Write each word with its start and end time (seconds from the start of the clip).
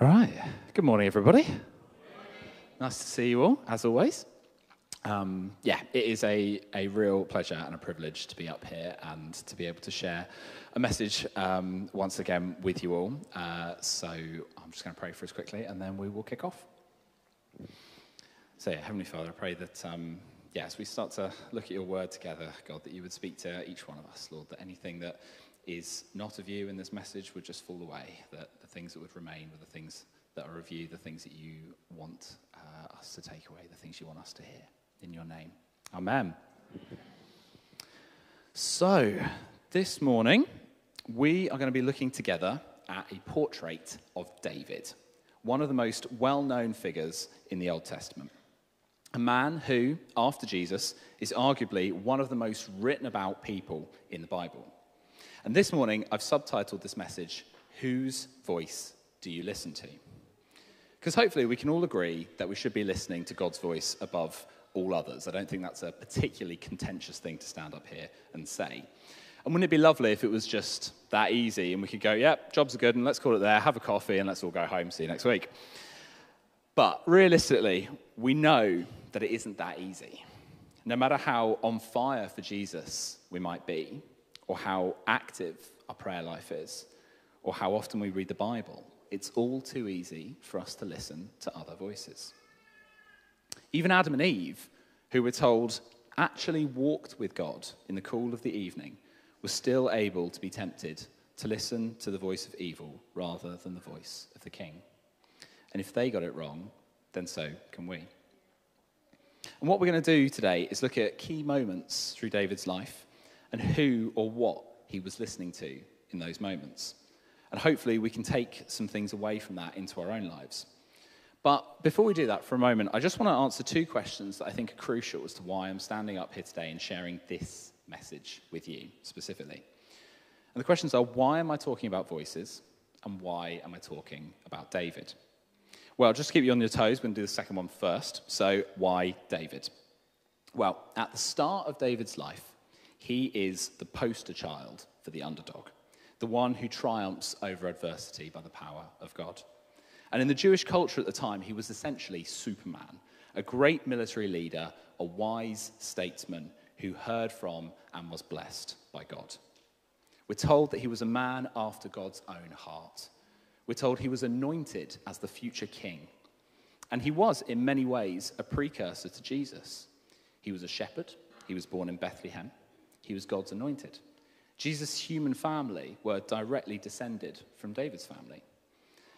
All 0.00 0.08
right. 0.08 0.32
Good 0.72 0.86
morning, 0.86 1.06
everybody. 1.06 1.46
Nice 2.80 2.96
to 2.96 3.04
see 3.04 3.28
you 3.28 3.42
all, 3.42 3.62
as 3.68 3.84
always. 3.84 4.24
Um, 5.04 5.52
yeah, 5.62 5.78
it 5.92 6.04
is 6.04 6.24
a, 6.24 6.58
a 6.74 6.88
real 6.88 7.26
pleasure 7.26 7.62
and 7.66 7.74
a 7.74 7.78
privilege 7.78 8.26
to 8.28 8.34
be 8.34 8.48
up 8.48 8.64
here 8.64 8.96
and 9.02 9.34
to 9.34 9.54
be 9.54 9.66
able 9.66 9.82
to 9.82 9.90
share 9.90 10.26
a 10.72 10.78
message 10.78 11.26
um, 11.36 11.90
once 11.92 12.18
again 12.18 12.56
with 12.62 12.82
you 12.82 12.94
all. 12.94 13.12
Uh, 13.34 13.74
so 13.82 14.08
I'm 14.08 14.70
just 14.70 14.84
going 14.84 14.94
to 14.94 14.98
pray 14.98 15.12
for 15.12 15.26
us 15.26 15.32
quickly 15.32 15.64
and 15.64 15.78
then 15.78 15.98
we 15.98 16.08
will 16.08 16.22
kick 16.22 16.44
off. 16.44 16.64
So, 18.56 18.70
yeah, 18.70 18.80
Heavenly 18.80 19.04
Father, 19.04 19.28
I 19.28 19.32
pray 19.32 19.52
that, 19.52 19.84
um, 19.84 20.18
yeah, 20.54 20.64
as 20.64 20.78
we 20.78 20.86
start 20.86 21.10
to 21.12 21.30
look 21.52 21.64
at 21.64 21.72
your 21.72 21.82
word 21.82 22.10
together, 22.10 22.48
God, 22.66 22.84
that 22.84 22.94
you 22.94 23.02
would 23.02 23.12
speak 23.12 23.36
to 23.40 23.70
each 23.70 23.86
one 23.86 23.98
of 23.98 24.06
us, 24.06 24.30
Lord, 24.32 24.48
that 24.48 24.62
anything 24.62 24.98
that 25.00 25.20
is 25.76 26.04
not 26.14 26.38
of 26.38 26.48
you 26.48 26.68
in 26.68 26.76
this 26.76 26.92
message 26.92 27.34
would 27.34 27.44
just 27.44 27.64
fall 27.64 27.80
away, 27.82 28.20
that 28.32 28.50
the 28.60 28.66
things 28.66 28.92
that 28.94 29.00
would 29.00 29.14
remain 29.14 29.50
were 29.50 29.58
the 29.58 29.70
things 29.70 30.04
that 30.34 30.46
are 30.46 30.58
of 30.58 30.70
you, 30.70 30.86
the 30.86 30.96
things 30.96 31.22
that 31.22 31.32
you 31.32 31.74
want 31.94 32.36
uh, 32.54 32.96
us 32.98 33.14
to 33.14 33.22
take 33.22 33.48
away, 33.50 33.60
the 33.70 33.76
things 33.76 34.00
you 34.00 34.06
want 34.06 34.18
us 34.18 34.32
to 34.32 34.42
hear. 34.42 34.62
In 35.02 35.14
your 35.14 35.24
name. 35.24 35.50
Amen. 35.94 36.34
So, 38.52 39.14
this 39.70 40.02
morning, 40.02 40.44
we 41.14 41.48
are 41.48 41.56
going 41.56 41.68
to 41.68 41.72
be 41.72 41.80
looking 41.82 42.10
together 42.10 42.60
at 42.88 43.06
a 43.10 43.16
portrait 43.30 43.96
of 44.14 44.30
David, 44.42 44.92
one 45.42 45.62
of 45.62 45.68
the 45.68 45.74
most 45.74 46.06
well 46.18 46.42
known 46.42 46.74
figures 46.74 47.28
in 47.50 47.58
the 47.58 47.70
Old 47.70 47.84
Testament. 47.84 48.30
A 49.14 49.18
man 49.18 49.58
who, 49.58 49.96
after 50.16 50.46
Jesus, 50.46 50.94
is 51.18 51.32
arguably 51.36 51.92
one 51.92 52.20
of 52.20 52.28
the 52.28 52.36
most 52.36 52.68
written 52.78 53.06
about 53.06 53.42
people 53.42 53.90
in 54.10 54.20
the 54.20 54.26
Bible. 54.26 54.66
And 55.44 55.54
this 55.54 55.72
morning, 55.72 56.04
I've 56.12 56.20
subtitled 56.20 56.82
this 56.82 56.96
message, 56.96 57.46
Whose 57.80 58.28
Voice 58.44 58.94
Do 59.20 59.30
You 59.30 59.42
Listen 59.42 59.72
to? 59.72 59.88
Because 60.98 61.14
hopefully, 61.14 61.46
we 61.46 61.56
can 61.56 61.70
all 61.70 61.84
agree 61.84 62.28
that 62.36 62.48
we 62.48 62.54
should 62.54 62.74
be 62.74 62.84
listening 62.84 63.24
to 63.26 63.34
God's 63.34 63.58
voice 63.58 63.96
above 64.00 64.46
all 64.74 64.94
others. 64.94 65.26
I 65.26 65.30
don't 65.30 65.48
think 65.48 65.62
that's 65.62 65.82
a 65.82 65.92
particularly 65.92 66.56
contentious 66.56 67.18
thing 67.18 67.38
to 67.38 67.46
stand 67.46 67.74
up 67.74 67.86
here 67.86 68.08
and 68.34 68.46
say. 68.46 68.84
And 69.44 69.54
wouldn't 69.54 69.64
it 69.64 69.70
be 69.70 69.78
lovely 69.78 70.12
if 70.12 70.24
it 70.24 70.30
was 70.30 70.46
just 70.46 70.92
that 71.10 71.32
easy 71.32 71.72
and 71.72 71.80
we 71.80 71.88
could 71.88 72.00
go, 72.00 72.12
yep, 72.12 72.52
jobs 72.52 72.74
are 72.74 72.78
good, 72.78 72.96
and 72.96 73.04
let's 73.04 73.18
call 73.18 73.34
it 73.34 73.38
there, 73.38 73.58
have 73.58 73.76
a 73.76 73.80
coffee, 73.80 74.18
and 74.18 74.28
let's 74.28 74.44
all 74.44 74.50
go 74.50 74.66
home, 74.66 74.90
see 74.90 75.04
you 75.04 75.08
next 75.08 75.24
week? 75.24 75.48
But 76.74 77.02
realistically, 77.06 77.88
we 78.16 78.34
know 78.34 78.84
that 79.12 79.22
it 79.22 79.30
isn't 79.30 79.58
that 79.58 79.80
easy. 79.80 80.22
No 80.84 80.96
matter 80.96 81.16
how 81.16 81.58
on 81.62 81.80
fire 81.80 82.28
for 82.28 82.42
Jesus 82.42 83.18
we 83.30 83.38
might 83.40 83.66
be, 83.66 84.02
or 84.50 84.58
how 84.58 84.96
active 85.06 85.70
our 85.88 85.94
prayer 85.94 86.22
life 86.22 86.50
is, 86.50 86.86
or 87.44 87.54
how 87.54 87.72
often 87.72 88.00
we 88.00 88.10
read 88.10 88.26
the 88.26 88.34
Bible, 88.34 88.84
it's 89.12 89.30
all 89.36 89.60
too 89.60 89.86
easy 89.86 90.34
for 90.40 90.58
us 90.58 90.74
to 90.74 90.84
listen 90.84 91.30
to 91.38 91.56
other 91.56 91.76
voices. 91.76 92.34
Even 93.72 93.92
Adam 93.92 94.12
and 94.12 94.22
Eve, 94.22 94.68
who 95.12 95.22
we're 95.22 95.30
told 95.30 95.78
actually 96.18 96.64
walked 96.64 97.14
with 97.20 97.32
God 97.32 97.64
in 97.88 97.94
the 97.94 98.00
cool 98.00 98.34
of 98.34 98.42
the 98.42 98.52
evening, 98.52 98.96
were 99.40 99.48
still 99.48 99.88
able 99.92 100.28
to 100.30 100.40
be 100.40 100.50
tempted 100.50 101.06
to 101.36 101.46
listen 101.46 101.94
to 102.00 102.10
the 102.10 102.18
voice 102.18 102.48
of 102.48 102.56
evil 102.56 103.00
rather 103.14 103.54
than 103.54 103.74
the 103.74 103.80
voice 103.80 104.26
of 104.34 104.40
the 104.40 104.50
king. 104.50 104.82
And 105.72 105.80
if 105.80 105.92
they 105.92 106.10
got 106.10 106.24
it 106.24 106.34
wrong, 106.34 106.72
then 107.12 107.28
so 107.28 107.50
can 107.70 107.86
we. 107.86 107.98
And 109.60 109.68
what 109.68 109.78
we're 109.78 109.86
going 109.86 110.02
to 110.02 110.18
do 110.18 110.28
today 110.28 110.66
is 110.72 110.82
look 110.82 110.98
at 110.98 111.18
key 111.18 111.44
moments 111.44 112.16
through 112.18 112.30
David's 112.30 112.66
life 112.66 113.06
and 113.52 113.60
who 113.60 114.12
or 114.14 114.30
what 114.30 114.62
he 114.86 115.00
was 115.00 115.20
listening 115.20 115.52
to 115.52 115.80
in 116.10 116.18
those 116.18 116.40
moments. 116.40 116.94
And 117.50 117.60
hopefully, 117.60 117.98
we 117.98 118.10
can 118.10 118.22
take 118.22 118.64
some 118.68 118.86
things 118.86 119.12
away 119.12 119.38
from 119.38 119.56
that 119.56 119.76
into 119.76 120.00
our 120.00 120.10
own 120.10 120.28
lives. 120.28 120.66
But 121.42 121.82
before 121.82 122.04
we 122.04 122.14
do 122.14 122.26
that 122.26 122.44
for 122.44 122.54
a 122.54 122.58
moment, 122.58 122.90
I 122.92 123.00
just 123.00 123.18
want 123.18 123.28
to 123.28 123.34
answer 123.34 123.62
two 123.62 123.86
questions 123.86 124.38
that 124.38 124.46
I 124.46 124.50
think 124.50 124.72
are 124.72 124.76
crucial 124.76 125.24
as 125.24 125.32
to 125.34 125.42
why 125.42 125.68
I'm 125.68 125.78
standing 125.78 126.18
up 126.18 126.34
here 126.34 126.42
today 126.42 126.70
and 126.70 126.80
sharing 126.80 127.18
this 127.28 127.72
message 127.88 128.42
with 128.50 128.68
you 128.68 128.88
specifically. 129.02 129.64
And 130.54 130.60
the 130.60 130.64
questions 130.64 130.94
are 130.94 131.02
why 131.02 131.38
am 131.38 131.50
I 131.50 131.56
talking 131.56 131.88
about 131.88 132.08
voices? 132.08 132.62
And 133.04 133.20
why 133.20 133.62
am 133.64 133.74
I 133.74 133.78
talking 133.78 134.34
about 134.44 134.70
David? 134.70 135.14
Well, 135.96 136.12
just 136.12 136.28
to 136.28 136.32
keep 136.34 136.44
you 136.44 136.52
on 136.52 136.60
your 136.60 136.68
toes, 136.68 136.98
we're 136.98 137.04
going 137.04 137.14
to 137.14 137.20
do 137.20 137.24
the 137.24 137.28
second 137.28 137.56
one 137.56 137.68
first. 137.68 138.22
So, 138.26 138.62
why 138.76 139.14
David? 139.28 139.70
Well, 140.54 140.84
at 140.96 141.12
the 141.12 141.18
start 141.18 141.66
of 141.66 141.78
David's 141.78 142.18
life, 142.18 142.44
he 143.10 143.24
is 143.34 143.70
the 143.80 143.84
poster 143.84 144.32
child 144.32 144.86
for 145.02 145.10
the 145.10 145.24
underdog, 145.24 145.66
the 146.20 146.28
one 146.28 146.54
who 146.54 146.68
triumphs 146.68 147.34
over 147.42 147.66
adversity 147.66 148.30
by 148.30 148.40
the 148.40 148.48
power 148.48 148.84
of 149.00 149.12
God. 149.14 149.42
And 150.12 150.22
in 150.22 150.28
the 150.28 150.34
Jewish 150.34 150.62
culture 150.62 151.00
at 151.00 151.08
the 151.08 151.12
time, 151.12 151.40
he 151.40 151.52
was 151.52 151.70
essentially 151.70 152.22
Superman, 152.22 153.00
a 153.34 153.42
great 153.42 153.84
military 153.84 154.28
leader, 154.28 154.72
a 155.00 155.04
wise 155.04 155.72
statesman 155.80 156.52
who 156.76 156.92
heard 156.92 157.32
from 157.32 157.72
and 157.94 158.08
was 158.08 158.22
blessed 158.22 158.76
by 158.92 159.02
God. 159.02 159.34
We're 160.28 160.36
told 160.36 160.70
that 160.70 160.78
he 160.78 160.86
was 160.86 161.02
a 161.02 161.06
man 161.06 161.48
after 161.56 161.88
God's 161.88 162.22
own 162.28 162.52
heart. 162.54 163.08
We're 163.66 163.74
told 163.74 163.98
he 163.98 164.08
was 164.08 164.22
anointed 164.22 164.98
as 165.08 165.18
the 165.18 165.26
future 165.26 165.66
king. 165.66 166.06
And 166.92 167.02
he 167.02 167.10
was, 167.10 167.42
in 167.42 167.64
many 167.64 167.84
ways, 167.84 168.34
a 168.38 168.44
precursor 168.44 169.08
to 169.08 169.20
Jesus. 169.20 169.88
He 170.42 170.52
was 170.52 170.62
a 170.62 170.68
shepherd, 170.68 171.12
he 171.48 171.54
was 171.54 171.66
born 171.66 171.88
in 171.88 171.96
Bethlehem, 171.96 172.52
he 173.10 173.14
was 173.14 173.26
God's 173.26 173.50
anointed. 173.50 173.98
Jesus' 174.56 174.96
human 174.96 175.34
family 175.34 175.98
were 176.04 176.20
directly 176.20 176.78
descended 176.78 177.40
from 177.56 177.72
David's 177.72 178.06
family. 178.06 178.40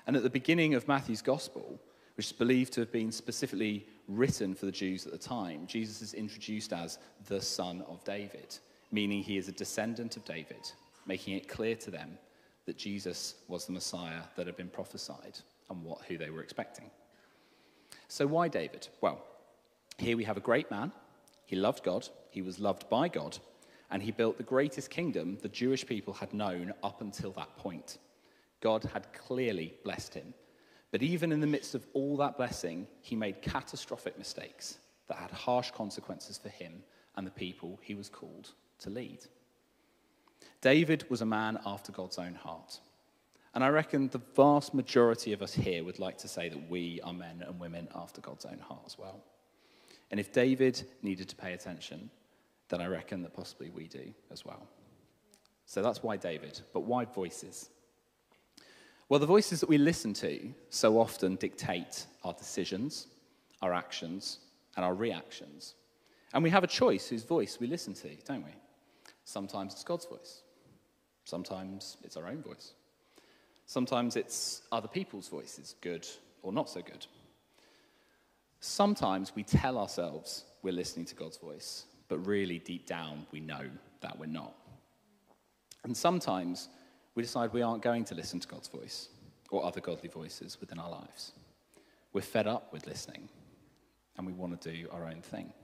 And 0.07 0.17
at 0.17 0.23
the 0.23 0.31
beginning 0.31 0.73
of 0.73 0.89
Matthew's 0.89 1.21
gospel, 1.21 1.79
which 2.17 2.25
is 2.25 2.33
believed 2.33 2.73
to 2.73 2.81
have 2.81 2.91
been 2.91 3.13
specifically 3.13 3.87
written 4.09 4.55
for 4.55 4.65
the 4.65 4.73
Jews 4.73 5.05
at 5.05 5.13
the 5.13 5.19
time, 5.19 5.67
Jesus 5.67 6.01
is 6.01 6.15
introduced 6.15 6.73
as 6.73 6.99
the 7.27 7.39
son 7.39 7.85
of 7.87 8.03
David, 8.03 8.57
meaning 8.91 9.23
he 9.23 9.37
is 9.37 9.49
a 9.49 9.53
descendant 9.53 10.17
of 10.17 10.25
David, 10.25 10.73
making 11.07 11.37
it 11.37 11.47
clear 11.47 11.77
to 11.77 11.91
them 11.91 12.17
that 12.65 12.79
Jesus 12.79 13.35
was 13.47 13.67
the 13.67 13.73
Messiah 13.73 14.23
that 14.37 14.47
had 14.47 14.57
been 14.57 14.71
prophesied 14.71 15.39
and 15.69 15.85
what, 15.85 16.01
who 16.09 16.17
they 16.17 16.31
were 16.31 16.43
expecting. 16.43 16.91
So, 18.09 18.27
why 18.27 18.49
David? 18.49 18.89
Well, 19.03 19.23
here 19.99 20.17
we 20.17 20.25
have 20.25 20.39
a 20.39 20.49
great 20.49 20.71
man. 20.71 20.93
He 21.45 21.57
loved 21.57 21.85
God, 21.85 22.09
he 22.31 22.41
was 22.41 22.59
loved 22.59 22.89
by 22.89 23.09
God, 23.09 23.37
and 23.93 24.03
he 24.03 24.11
built 24.11 24.39
the 24.39 24.43
greatest 24.43 24.89
kingdom 24.89 25.37
the 25.43 25.49
Jewish 25.49 25.87
people 25.87 26.15
had 26.15 26.33
known 26.33 26.73
up 26.83 27.03
until 27.03 27.31
that 27.33 27.55
point. 27.59 27.99
God 28.61 28.85
had 28.85 29.13
clearly 29.13 29.75
blessed 29.85 30.15
him. 30.15 30.33
But 30.91 31.03
even 31.03 31.31
in 31.31 31.41
the 31.41 31.47
midst 31.47 31.75
of 31.75 31.87
all 31.93 32.17
that 32.17 32.39
blessing, 32.39 32.87
he 33.03 33.15
made 33.15 33.43
catastrophic 33.43 34.19
mistakes 34.19 34.79
that 35.09 35.19
had 35.19 35.31
harsh 35.31 35.71
consequences 35.73 36.39
for 36.39 36.49
him 36.49 36.83
and 37.17 37.27
the 37.27 37.31
people 37.31 37.79
he 37.83 37.95
was 37.95 38.09
called 38.09 38.53
to 38.79 38.89
lead. 38.89 39.21
David 40.63 41.05
was 41.11 41.21
a 41.21 41.27
man 41.27 41.59
after 41.67 41.93
God's 41.93 42.19
own 42.19 42.35
heart. 42.35 42.81
And 43.55 43.63
I 43.63 43.69
reckon 43.69 44.09
the 44.09 44.23
vast 44.35 44.73
majority 44.73 45.35
of 45.35 45.43
us 45.43 45.53
here 45.53 45.85
would 45.85 45.99
like 45.99 46.17
to 46.19 46.29
say 46.29 46.49
that 46.49 46.71
we 46.71 47.01
are 47.03 47.13
men 47.13 47.45
and 47.47 47.61
women 47.61 47.89
after 47.95 48.23
God's 48.23 48.47
own 48.47 48.59
heart 48.59 48.85
as 48.87 48.97
well. 48.97 49.23
And 50.11 50.19
if 50.19 50.33
David 50.33 50.83
needed 51.03 51.29
to 51.29 51.37
pay 51.37 51.53
attention, 51.53 52.11
then 52.72 52.81
I 52.81 52.87
reckon 52.87 53.22
that 53.22 53.34
possibly 53.34 53.69
we 53.69 53.87
do 53.87 54.15
as 54.31 54.47
well. 54.47 54.66
So 55.66 55.83
that's 55.83 56.03
why 56.03 56.16
David. 56.16 56.59
But 56.72 56.81
why 56.81 57.05
voices? 57.05 57.69
Well, 59.10 59.21
the 59.21 59.27
voices 59.27 59.60
that 59.60 59.69
we 59.69 59.77
listen 59.77 60.15
to 60.15 60.55
so 60.71 60.99
often 60.99 61.37
dictate 61.37 62.06
our 62.25 62.32
decisions, 62.32 63.09
our 63.61 63.75
actions, 63.75 64.38
and 64.75 64.87
our 64.87 64.94
reactions. 64.94 65.75
And 66.32 66.43
we 66.43 66.49
have 66.49 66.65
a 66.65 66.66
choice 66.66 67.09
whose 67.09 67.25
voice 67.25 67.59
we 67.61 67.66
listen 67.66 67.93
to, 67.93 68.09
don't 68.25 68.43
we? 68.43 68.55
Sometimes 69.27 69.75
it's 69.75 69.84
God's 69.84 70.06
voice, 70.06 70.41
sometimes 71.25 71.99
it's 72.03 72.16
our 72.16 72.27
own 72.27 72.43
voice, 72.43 72.72
sometimes 73.66 74.16
it's 74.16 74.62
other 74.72 74.88
people's 74.88 75.28
voices, 75.28 75.75
good 75.82 76.08
or 76.43 76.55
not 76.55 76.70
so 76.70 76.81
good. 76.81 77.06
Sometimes 78.61 79.32
we 79.37 79.43
tell 79.43 79.76
ourselves 79.76 80.44
we're 80.62 80.73
listening 80.73 81.05
to 81.06 81.14
God's 81.14 81.37
voice, 81.37 81.85
but 82.12 82.26
really 82.26 82.59
deep 82.59 82.85
down 82.85 83.25
we 83.32 83.41
know 83.41 83.62
that 84.03 84.19
we're 84.19 84.26
not. 84.26 84.53
And 85.82 85.97
sometimes 85.97 86.69
we 87.14 87.23
decide 87.23 87.55
we 87.55 87.62
aren't 87.62 87.82
going 87.82 88.05
to 88.05 88.14
listen 88.14 88.38
to 88.38 88.47
God's 88.47 88.69
voice 88.69 89.09
or 89.50 89.64
other 89.64 89.81
godly 89.81 90.11
voices 90.11 90.61
within 90.61 90.79
our 90.79 90.91
lives. 90.91 91.32
We're 92.12 92.20
fed 92.20 92.47
up 92.47 92.70
with 92.70 92.87
listening 92.87 93.31
and 94.19 94.26
we 94.26 94.35
want 94.35 94.61
to 94.61 94.70
do 94.70 94.88
our 94.93 95.06
own 95.06 95.23
thing. 95.23 95.55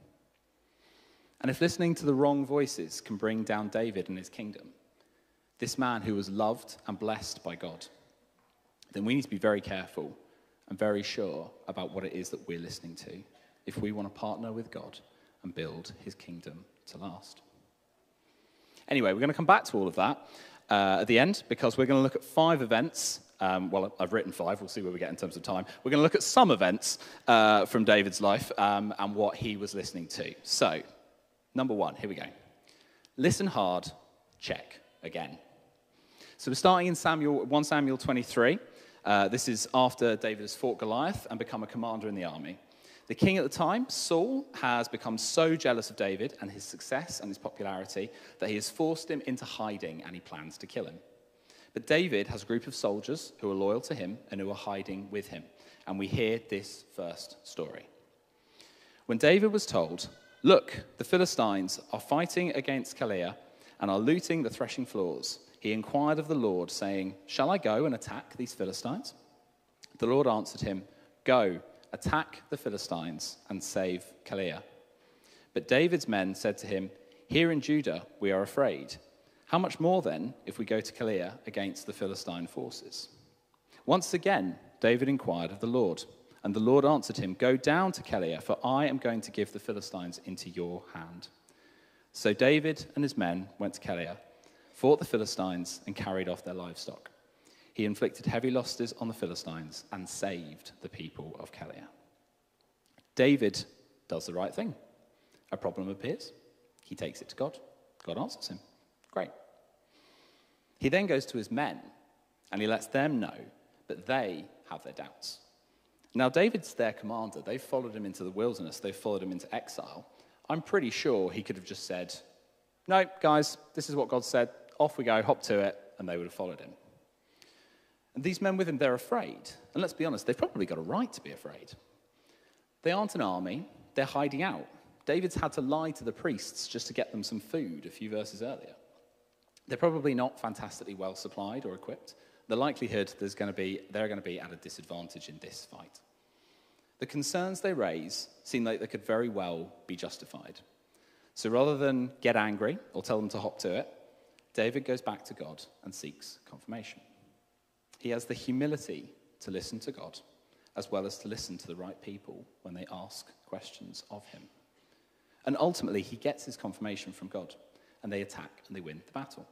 And 1.43 1.51
if 1.51 1.61
listening 1.61 1.95
to 1.97 2.07
the 2.07 2.15
wrong 2.15 2.47
voices 2.47 3.03
can 3.03 3.17
bring 3.17 3.45
down 3.45 3.69
David 3.69 4.09
and 4.09 4.17
his 4.17 4.31
kingdom, 4.31 4.69
this 5.59 5.77
man 5.77 6.01
who 6.01 6.15
was 6.15 6.31
loved 6.31 6.77
and 6.87 6.99
blessed 6.99 7.45
by 7.45 7.57
God, 7.57 7.87
then 8.95 9.05
we 9.05 9.15
need 9.15 9.25
to 9.25 9.29
be 9.29 9.37
very 9.37 9.61
careful 9.61 10.17
and 10.69 10.79
very 10.79 11.03
sure 11.03 11.51
about 11.67 11.93
what 11.93 12.07
it 12.07 12.15
is 12.15 12.31
that 12.31 12.49
we're 12.49 12.59
listening 12.59 12.95
to 12.95 13.23
if 13.67 13.77
we 13.77 13.93
want 13.93 14.09
to 14.09 14.19
partner 14.19 14.51
with 14.51 14.71
God 14.71 14.99
and 15.43 15.55
build 15.55 15.93
his 16.05 16.15
kingdom 16.15 16.65
to 16.87 16.99
last. 16.99 17.43
Anyway, 18.89 19.13
we're 19.13 19.21
going 19.21 19.31
to 19.31 19.35
come 19.35 19.47
back 19.47 19.65
to 19.65 19.77
all 19.77 19.87
of 19.87 19.95
that 19.97 20.27
uh, 20.71 20.99
at 21.01 21.07
the 21.07 21.19
end 21.19 21.43
because 21.49 21.77
we're 21.77 21.87
going 21.87 21.99
to 21.99 22.03
look 22.03 22.17
at 22.17 22.25
five 22.25 22.63
events 22.63 23.21
Um, 23.41 23.71
well, 23.71 23.95
I've 24.01 24.13
written 24.13 24.33
five. 24.33 24.61
We'll 24.61 24.69
see 24.69 24.83
where 24.83 24.93
we 24.93 24.99
get 24.99 25.11
in 25.11 25.17
terms 25.17 25.37
of 25.37 25.43
time. 25.43 25.65
We're 25.85 25.93
going 25.93 26.01
to 26.01 26.03
look 26.03 26.17
at 26.17 26.23
some 26.23 26.51
events 26.51 26.99
uh, 27.29 27.67
from 27.67 27.85
David's 27.85 28.21
life 28.21 28.51
um, 28.59 28.93
and 28.99 29.15
what 29.15 29.37
he 29.37 29.57
was 29.57 29.75
listening 29.75 30.09
to. 30.09 30.35
So, 30.43 30.83
number 31.55 31.75
one, 31.75 31.95
here 31.95 32.09
we 32.09 32.17
go. 32.17 32.27
Listen 33.17 33.47
hard, 33.47 33.91
check 34.41 34.81
again. 35.03 35.39
So 36.37 36.51
we're 36.51 36.57
starting 36.57 36.89
in 36.89 36.95
Samuel, 36.95 37.45
1 37.45 37.65
Samuel 37.65 37.97
23. 37.97 38.59
Uh, 39.05 39.29
this 39.29 39.49
is 39.49 39.69
after 39.73 40.17
David 40.17 40.43
has 40.43 40.55
fought 40.55 40.79
Goliath 40.79 41.27
and 41.31 41.39
become 41.39 41.63
a 41.63 41.67
commander 41.67 42.09
in 42.09 42.15
the 42.15 42.25
army. 42.25 42.59
The 43.09 43.15
king 43.15 43.39
at 43.39 43.43
the 43.43 43.49
time, 43.49 43.87
Saul, 43.89 44.47
has 44.55 44.87
become 44.87 45.17
so 45.17 45.57
jealous 45.57 45.89
of 45.89 45.97
David 45.97 46.35
and 46.41 46.51
his 46.51 46.63
success 46.63 47.21
and 47.21 47.29
his 47.29 47.39
popularity 47.39 48.11
that 48.39 48.51
he 48.51 48.55
has 48.55 48.69
forced 48.69 49.11
him 49.11 49.23
into 49.27 49.47
hiding 49.47 50.03
and 50.05 50.15
he 50.15 50.21
plans 50.21 50.59
to 50.59 50.67
kill 50.67 50.85
him. 50.85 50.99
But 51.73 51.87
David 51.87 52.29
has 52.29 52.43
a 52.43 52.47
group 52.47 52.67
of 52.67 52.75
soldiers 52.75 53.33
who 53.41 53.51
are 53.51 53.55
loyal 53.55 53.81
to 53.83 53.95
him 53.95 54.19
and 54.31 54.41
who 54.41 54.51
are 54.51 54.55
hiding 54.55 55.11
with 55.11 55.29
him. 55.29 55.45
And 55.87 55.99
we 55.99 56.07
hear 56.07 56.39
this 56.51 56.85
first 56.95 57.37
story. 57.45 57.89
When 59.07 59.17
David 59.17 59.53
was 59.53 59.65
told, 59.65 60.09
Look, 60.43 60.85
the 60.99 61.05
Philistines 61.05 61.81
are 61.93 62.01
fighting 62.01 62.53
against 62.53 62.99
Keilah 62.99 63.37
and 63.81 63.91
are 63.91 63.99
looting 63.99 64.43
the 64.43 64.51
threshing 64.51 64.85
floors, 64.85 65.41
he 65.61 65.73
inquired 65.73 66.19
of 66.19 66.29
the 66.29 66.35
Lord, 66.35 66.71
saying, 66.71 67.15
Shall 67.27 67.51
I 67.51 67.57
go 67.57 67.87
and 67.87 67.95
attack 67.95 68.37
these 68.37 68.55
Philistines? 68.55 69.15
The 69.99 70.07
Lord 70.07 70.27
answered 70.27 70.61
him, 70.61 70.85
Go, 71.25 71.61
attack 71.93 72.43
the 72.51 72.57
Philistines 72.57 73.39
and 73.49 73.63
save 73.63 74.05
Keilah. 74.25 74.63
But 75.55 75.69
David's 75.69 76.09
men 76.09 76.35
said 76.35 76.59
to 76.59 76.67
him, 76.67 76.91
Here 77.29 77.51
in 77.51 77.61
Judah 77.61 78.07
we 78.21 78.33
are 78.33 78.43
afraid. 78.43 78.97
How 79.47 79.59
much 79.59 79.81
more 79.81 80.03
then 80.03 80.35
if 80.47 80.59
we 80.59 80.65
go 80.65 80.81
to 80.81 80.93
Keilah 80.93 81.39
against 81.47 81.87
the 81.87 81.93
Philistine 81.93 82.47
forces? 82.47 83.09
Once 83.87 84.15
again, 84.15 84.57
David 84.81 85.09
inquired 85.09 85.51
of 85.51 85.61
the 85.61 85.67
Lord, 85.67 86.05
and 86.45 86.55
the 86.55 86.61
Lord 86.61 86.85
answered 86.85 87.17
him, 87.17 87.35
Go 87.35 87.57
down 87.57 87.93
to 87.93 88.03
Keilah, 88.03 88.43
for 88.43 88.59
I 88.63 88.87
am 88.87 88.99
going 88.99 89.23
to 89.23 89.31
give 89.31 89.53
the 89.53 89.59
Philistines 89.59 90.21
into 90.25 90.51
your 90.51 90.85
hand. 90.93 91.29
So 92.13 92.33
David 92.33 92.87
and 92.95 93.03
his 93.03 93.17
men 93.17 93.49
went 93.59 93.75
to 93.75 93.81
Keilah 93.81 94.19
fought 94.79 95.01
the 95.01 95.05
Philistines, 95.05 95.81
and 95.87 95.97
carried 95.97 96.29
off 96.29 96.45
their 96.45 96.55
livestock. 96.55 97.11
He 97.79 97.85
inflicted 97.85 98.27
heavy 98.27 98.51
losses 98.51 98.93
on 98.99 99.07
the 99.07 99.15
Philistines 99.15 99.85
and 99.93 100.07
saved 100.07 100.73
the 100.81 100.89
people 100.89 101.37
of 101.39 101.53
Keilah. 101.53 101.87
David 103.15 103.65
does 104.09 104.27
the 104.27 104.35
right 104.35 104.53
thing. 104.53 104.75
A 105.53 105.57
problem 105.57 105.89
appears. 105.89 106.33
He 106.83 106.97
takes 106.97 107.23
it 107.23 107.29
to 107.29 107.37
God. 107.37 107.57
God 108.05 108.19
answers 108.19 108.49
him. 108.49 108.59
Great. 109.13 109.31
He 110.81 110.89
then 110.89 111.07
goes 111.07 111.25
to 111.27 111.39
his 111.39 111.53
men 111.53 111.79
and 112.51 112.61
he 112.61 112.67
lets 112.67 112.89
them 112.89 113.21
know 113.21 113.37
that 113.87 114.07
they 114.07 114.47
have 114.69 114.83
their 114.83 114.93
doubts. 114.93 115.39
Now, 116.17 116.29
David's 116.29 116.75
their 116.75 116.93
commander. 116.93 117.43
They've 117.43 117.63
followed 117.63 117.95
him 117.95 118.07
into 118.07 118.25
the 118.25 118.31
wilderness, 118.33 118.81
they've 118.81 118.97
followed 118.97 119.23
him 119.23 119.31
into 119.31 119.55
exile. 119.55 120.05
I'm 120.51 120.63
pretty 120.63 120.91
sure 120.91 121.31
he 121.31 121.45
could 121.45 121.55
have 121.55 121.65
just 121.65 121.87
said, 121.87 122.13
No, 122.89 123.05
guys, 123.21 123.57
this 123.75 123.89
is 123.89 123.95
what 123.95 124.09
God 124.09 124.25
said 124.25 124.49
off 124.81 124.99
we 124.99 125.05
go, 125.05 125.23
hop 125.23 125.43
to 125.45 125.61
it, 125.61 125.79
and 126.01 126.09
they 126.09 126.17
would 126.17 126.27
have 126.27 126.35
followed 126.35 126.59
him. 126.59 126.71
And 128.19 128.25
these 128.25 128.43
men 128.43 128.57
with 128.57 128.69
him, 128.69 128.79
they're 128.79 128.95
afraid. 128.95 129.39
And 129.75 129.81
let's 129.81 129.93
be 129.93 130.05
honest, 130.05 130.27
they've 130.27 130.37
probably 130.37 130.67
got 130.67 130.77
a 130.77 130.81
right 130.81 131.13
to 131.13 131.21
be 131.21 131.31
afraid. 131.31 131.71
They 132.83 132.91
aren't 132.91 133.15
an 133.15 133.21
army, 133.21 133.65
they're 133.95 134.05
hiding 134.05 134.43
out. 134.43 134.67
David's 135.07 135.37
had 135.37 135.53
to 135.53 135.61
lie 135.61 135.93
to 135.93 136.03
the 136.03 136.11
priests 136.11 136.67
just 136.67 136.89
to 136.89 136.93
get 136.93 137.13
them 137.13 137.23
some 137.23 137.39
food 137.39 137.87
a 137.87 137.91
few 137.91 138.11
verses 138.11 138.43
earlier. 138.43 138.75
They're 139.69 139.79
probably 139.79 140.15
not 140.15 140.41
fantastically 140.41 140.97
well 140.97 141.15
supplied 141.15 141.65
or 141.65 141.75
equipped. 141.75 142.17
The 142.49 142.57
likelihood 142.57 143.15
there's 143.21 143.37
going 143.37 143.53
to 143.53 143.57
be, 143.57 143.83
they're 143.93 144.09
going 144.09 144.19
to 144.19 144.25
be 144.25 144.41
at 144.41 144.53
a 144.53 144.57
disadvantage 144.57 145.29
in 145.29 145.39
this 145.39 145.69
fight. 145.71 146.01
The 146.99 147.07
concerns 147.07 147.61
they 147.61 147.73
raise 147.73 148.27
seem 148.43 148.65
like 148.65 148.81
they 148.81 148.89
could 148.89 149.07
very 149.07 149.29
well 149.29 149.73
be 149.87 149.95
justified. 149.95 150.59
So 151.35 151.51
rather 151.51 151.77
than 151.77 152.11
get 152.21 152.35
angry 152.35 152.79
or 152.95 153.03
tell 153.05 153.21
them 153.21 153.29
to 153.29 153.39
hop 153.39 153.61
to 153.61 153.77
it, 153.77 153.89
David 154.55 154.85
goes 154.85 155.03
back 155.03 155.25
to 155.27 155.35
God 155.35 155.65
and 155.85 155.95
seeks 155.95 156.41
confirmation. 156.51 157.01
He 157.99 158.11
has 158.11 158.25
the 158.25 158.35
humility 158.35 159.13
to 159.41 159.51
listen 159.51 159.79
to 159.81 159.93
God, 159.93 160.19
as 160.77 160.91
well 160.91 161.05
as 161.05 161.19
to 161.19 161.29
listen 161.29 161.59
to 161.59 161.67
the 161.67 161.77
right 161.77 162.01
people 162.01 162.47
when 162.63 162.75
they 162.75 162.87
ask 162.91 163.27
questions 163.47 164.05
of 164.11 164.27
him. 164.29 164.43
And 165.45 165.57
ultimately, 165.59 166.03
he 166.03 166.17
gets 166.17 166.45
his 166.45 166.57
confirmation 166.57 167.13
from 167.13 167.29
God, 167.29 167.55
and 168.03 168.13
they 168.13 168.23
attack 168.23 168.63
and 168.67 168.77
they 168.77 168.81
win 168.81 169.03
the 169.05 169.13
battle. 169.13 169.47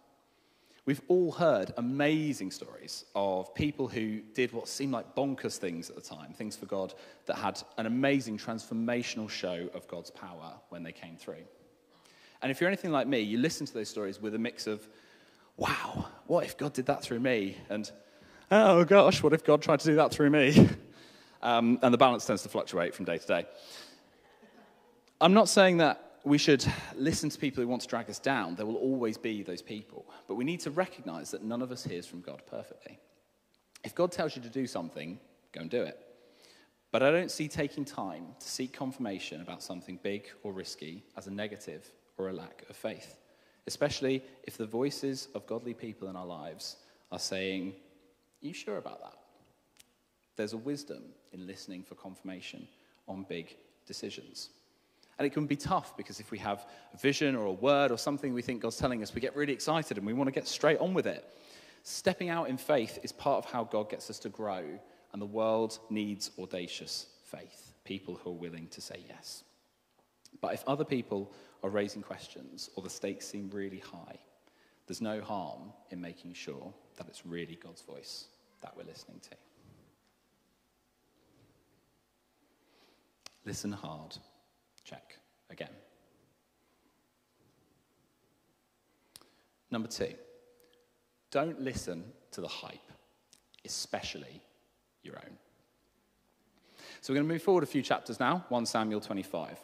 We've 0.84 1.02
all 1.08 1.32
heard 1.32 1.72
amazing 1.78 2.52
stories 2.52 3.06
of 3.16 3.52
people 3.56 3.88
who 3.88 4.20
did 4.34 4.52
what 4.52 4.68
seemed 4.68 4.92
like 4.92 5.16
bonkers 5.16 5.56
things 5.56 5.90
at 5.90 5.96
the 5.96 6.02
time, 6.02 6.32
things 6.32 6.56
for 6.56 6.66
God 6.66 6.94
that 7.26 7.36
had 7.36 7.60
an 7.76 7.86
amazing 7.86 8.38
transformational 8.38 9.28
show 9.28 9.68
of 9.74 9.88
God's 9.88 10.12
power 10.12 10.54
when 10.68 10.84
they 10.84 10.92
came 10.92 11.16
through. 11.16 11.42
And 12.40 12.52
if 12.52 12.60
you're 12.60 12.68
anything 12.68 12.92
like 12.92 13.08
me, 13.08 13.18
you 13.18 13.38
listen 13.38 13.66
to 13.66 13.74
those 13.74 13.88
stories 13.88 14.20
with 14.20 14.36
a 14.36 14.38
mix 14.38 14.68
of, 14.68 14.86
wow, 15.56 16.06
what 16.28 16.44
if 16.44 16.56
God 16.56 16.72
did 16.72 16.86
that 16.86 17.02
through 17.02 17.18
me? 17.18 17.56
And, 17.68 17.90
oh 18.50 18.84
gosh, 18.84 19.22
what 19.22 19.32
if 19.32 19.44
God 19.44 19.62
tried 19.62 19.80
to 19.80 19.86
do 19.86 19.96
that 19.96 20.12
through 20.12 20.30
me? 20.30 20.68
Um, 21.42 21.78
and 21.82 21.94
the 21.94 21.98
balance 21.98 22.26
tends 22.26 22.42
to 22.42 22.48
fluctuate 22.48 22.92
from 22.94 23.04
day 23.04 23.18
to 23.18 23.26
day. 23.26 23.46
I'm 25.20 25.34
not 25.34 25.48
saying 25.48 25.76
that 25.76 26.18
we 26.24 26.38
should 26.38 26.64
listen 26.96 27.30
to 27.30 27.38
people 27.38 27.62
who 27.62 27.68
want 27.68 27.82
to 27.82 27.88
drag 27.88 28.10
us 28.10 28.18
down. 28.18 28.56
There 28.56 28.66
will 28.66 28.76
always 28.76 29.16
be 29.16 29.44
those 29.44 29.62
people. 29.62 30.06
But 30.26 30.34
we 30.34 30.44
need 30.44 30.58
to 30.60 30.72
recognize 30.72 31.30
that 31.30 31.44
none 31.44 31.62
of 31.62 31.70
us 31.70 31.84
hears 31.84 32.04
from 32.04 32.20
God 32.20 32.42
perfectly. 32.50 32.98
If 33.84 33.94
God 33.94 34.10
tells 34.10 34.34
you 34.34 34.42
to 34.42 34.48
do 34.48 34.66
something, 34.66 35.20
go 35.52 35.60
and 35.60 35.70
do 35.70 35.82
it. 35.82 35.98
But 36.90 37.04
I 37.04 37.12
don't 37.12 37.30
see 37.30 37.46
taking 37.46 37.84
time 37.84 38.26
to 38.40 38.48
seek 38.48 38.72
confirmation 38.72 39.40
about 39.40 39.62
something 39.62 40.00
big 40.02 40.28
or 40.42 40.52
risky 40.52 41.04
as 41.16 41.28
a 41.28 41.32
negative 41.32 41.88
or 42.18 42.30
a 42.30 42.32
lack 42.32 42.64
of 42.68 42.74
faith, 42.74 43.18
especially 43.68 44.24
if 44.44 44.56
the 44.56 44.66
voices 44.66 45.28
of 45.34 45.46
godly 45.46 45.74
people 45.74 46.08
in 46.08 46.16
our 46.16 46.26
lives 46.26 46.76
are 47.12 47.18
saying, 47.18 47.74
Are 48.46 48.48
you 48.48 48.54
sure 48.54 48.76
about 48.76 49.02
that? 49.02 49.18
There's 50.36 50.52
a 50.52 50.56
wisdom 50.56 51.02
in 51.32 51.48
listening 51.48 51.82
for 51.82 51.96
confirmation 51.96 52.68
on 53.08 53.26
big 53.28 53.56
decisions. 53.88 54.50
And 55.18 55.26
it 55.26 55.30
can 55.30 55.46
be 55.46 55.56
tough 55.56 55.96
because 55.96 56.20
if 56.20 56.30
we 56.30 56.38
have 56.38 56.64
a 56.94 56.96
vision 56.96 57.34
or 57.34 57.46
a 57.46 57.52
word 57.52 57.90
or 57.90 57.98
something 57.98 58.32
we 58.32 58.42
think 58.42 58.62
God's 58.62 58.76
telling 58.76 59.02
us, 59.02 59.12
we 59.12 59.20
get 59.20 59.34
really 59.34 59.52
excited 59.52 59.98
and 59.98 60.06
we 60.06 60.12
want 60.12 60.28
to 60.28 60.32
get 60.32 60.46
straight 60.46 60.78
on 60.78 60.94
with 60.94 61.08
it. 61.08 61.24
Stepping 61.82 62.28
out 62.28 62.48
in 62.48 62.56
faith 62.56 63.00
is 63.02 63.10
part 63.10 63.44
of 63.44 63.50
how 63.50 63.64
God 63.64 63.90
gets 63.90 64.10
us 64.10 64.20
to 64.20 64.28
grow, 64.28 64.62
and 65.12 65.20
the 65.20 65.26
world 65.26 65.80
needs 65.90 66.30
audacious 66.38 67.06
faith, 67.24 67.72
people 67.84 68.14
who 68.14 68.30
are 68.30 68.34
willing 68.34 68.68
to 68.68 68.80
say 68.80 69.02
yes. 69.08 69.42
But 70.40 70.54
if 70.54 70.62
other 70.68 70.84
people 70.84 71.32
are 71.64 71.70
raising 71.70 72.02
questions 72.02 72.70
or 72.76 72.84
the 72.84 72.90
stakes 72.90 73.26
seem 73.26 73.50
really 73.50 73.80
high, 73.80 74.20
there's 74.86 75.00
no 75.00 75.20
harm 75.20 75.72
in 75.90 76.00
making 76.00 76.34
sure 76.34 76.72
that 76.96 77.08
it's 77.08 77.26
really 77.26 77.58
God's 77.60 77.82
voice 77.82 78.26
that 78.66 78.76
we're 78.76 78.90
listening 78.90 79.20
to. 79.20 79.36
Listen 83.44 83.70
hard. 83.70 84.16
Check 84.84 85.18
again. 85.50 85.70
Number 89.70 89.88
two, 89.88 90.12
don't 91.30 91.60
listen 91.60 92.04
to 92.32 92.40
the 92.40 92.48
hype, 92.48 92.90
especially 93.64 94.42
your 95.04 95.16
own. 95.16 95.36
So 97.00 97.12
we're 97.12 97.18
going 97.18 97.28
to 97.28 97.34
move 97.34 97.42
forward 97.42 97.62
a 97.62 97.68
few 97.68 97.82
chapters 97.82 98.18
now, 98.18 98.44
1 98.48 98.66
Samuel 98.66 99.00
25. 99.00 99.58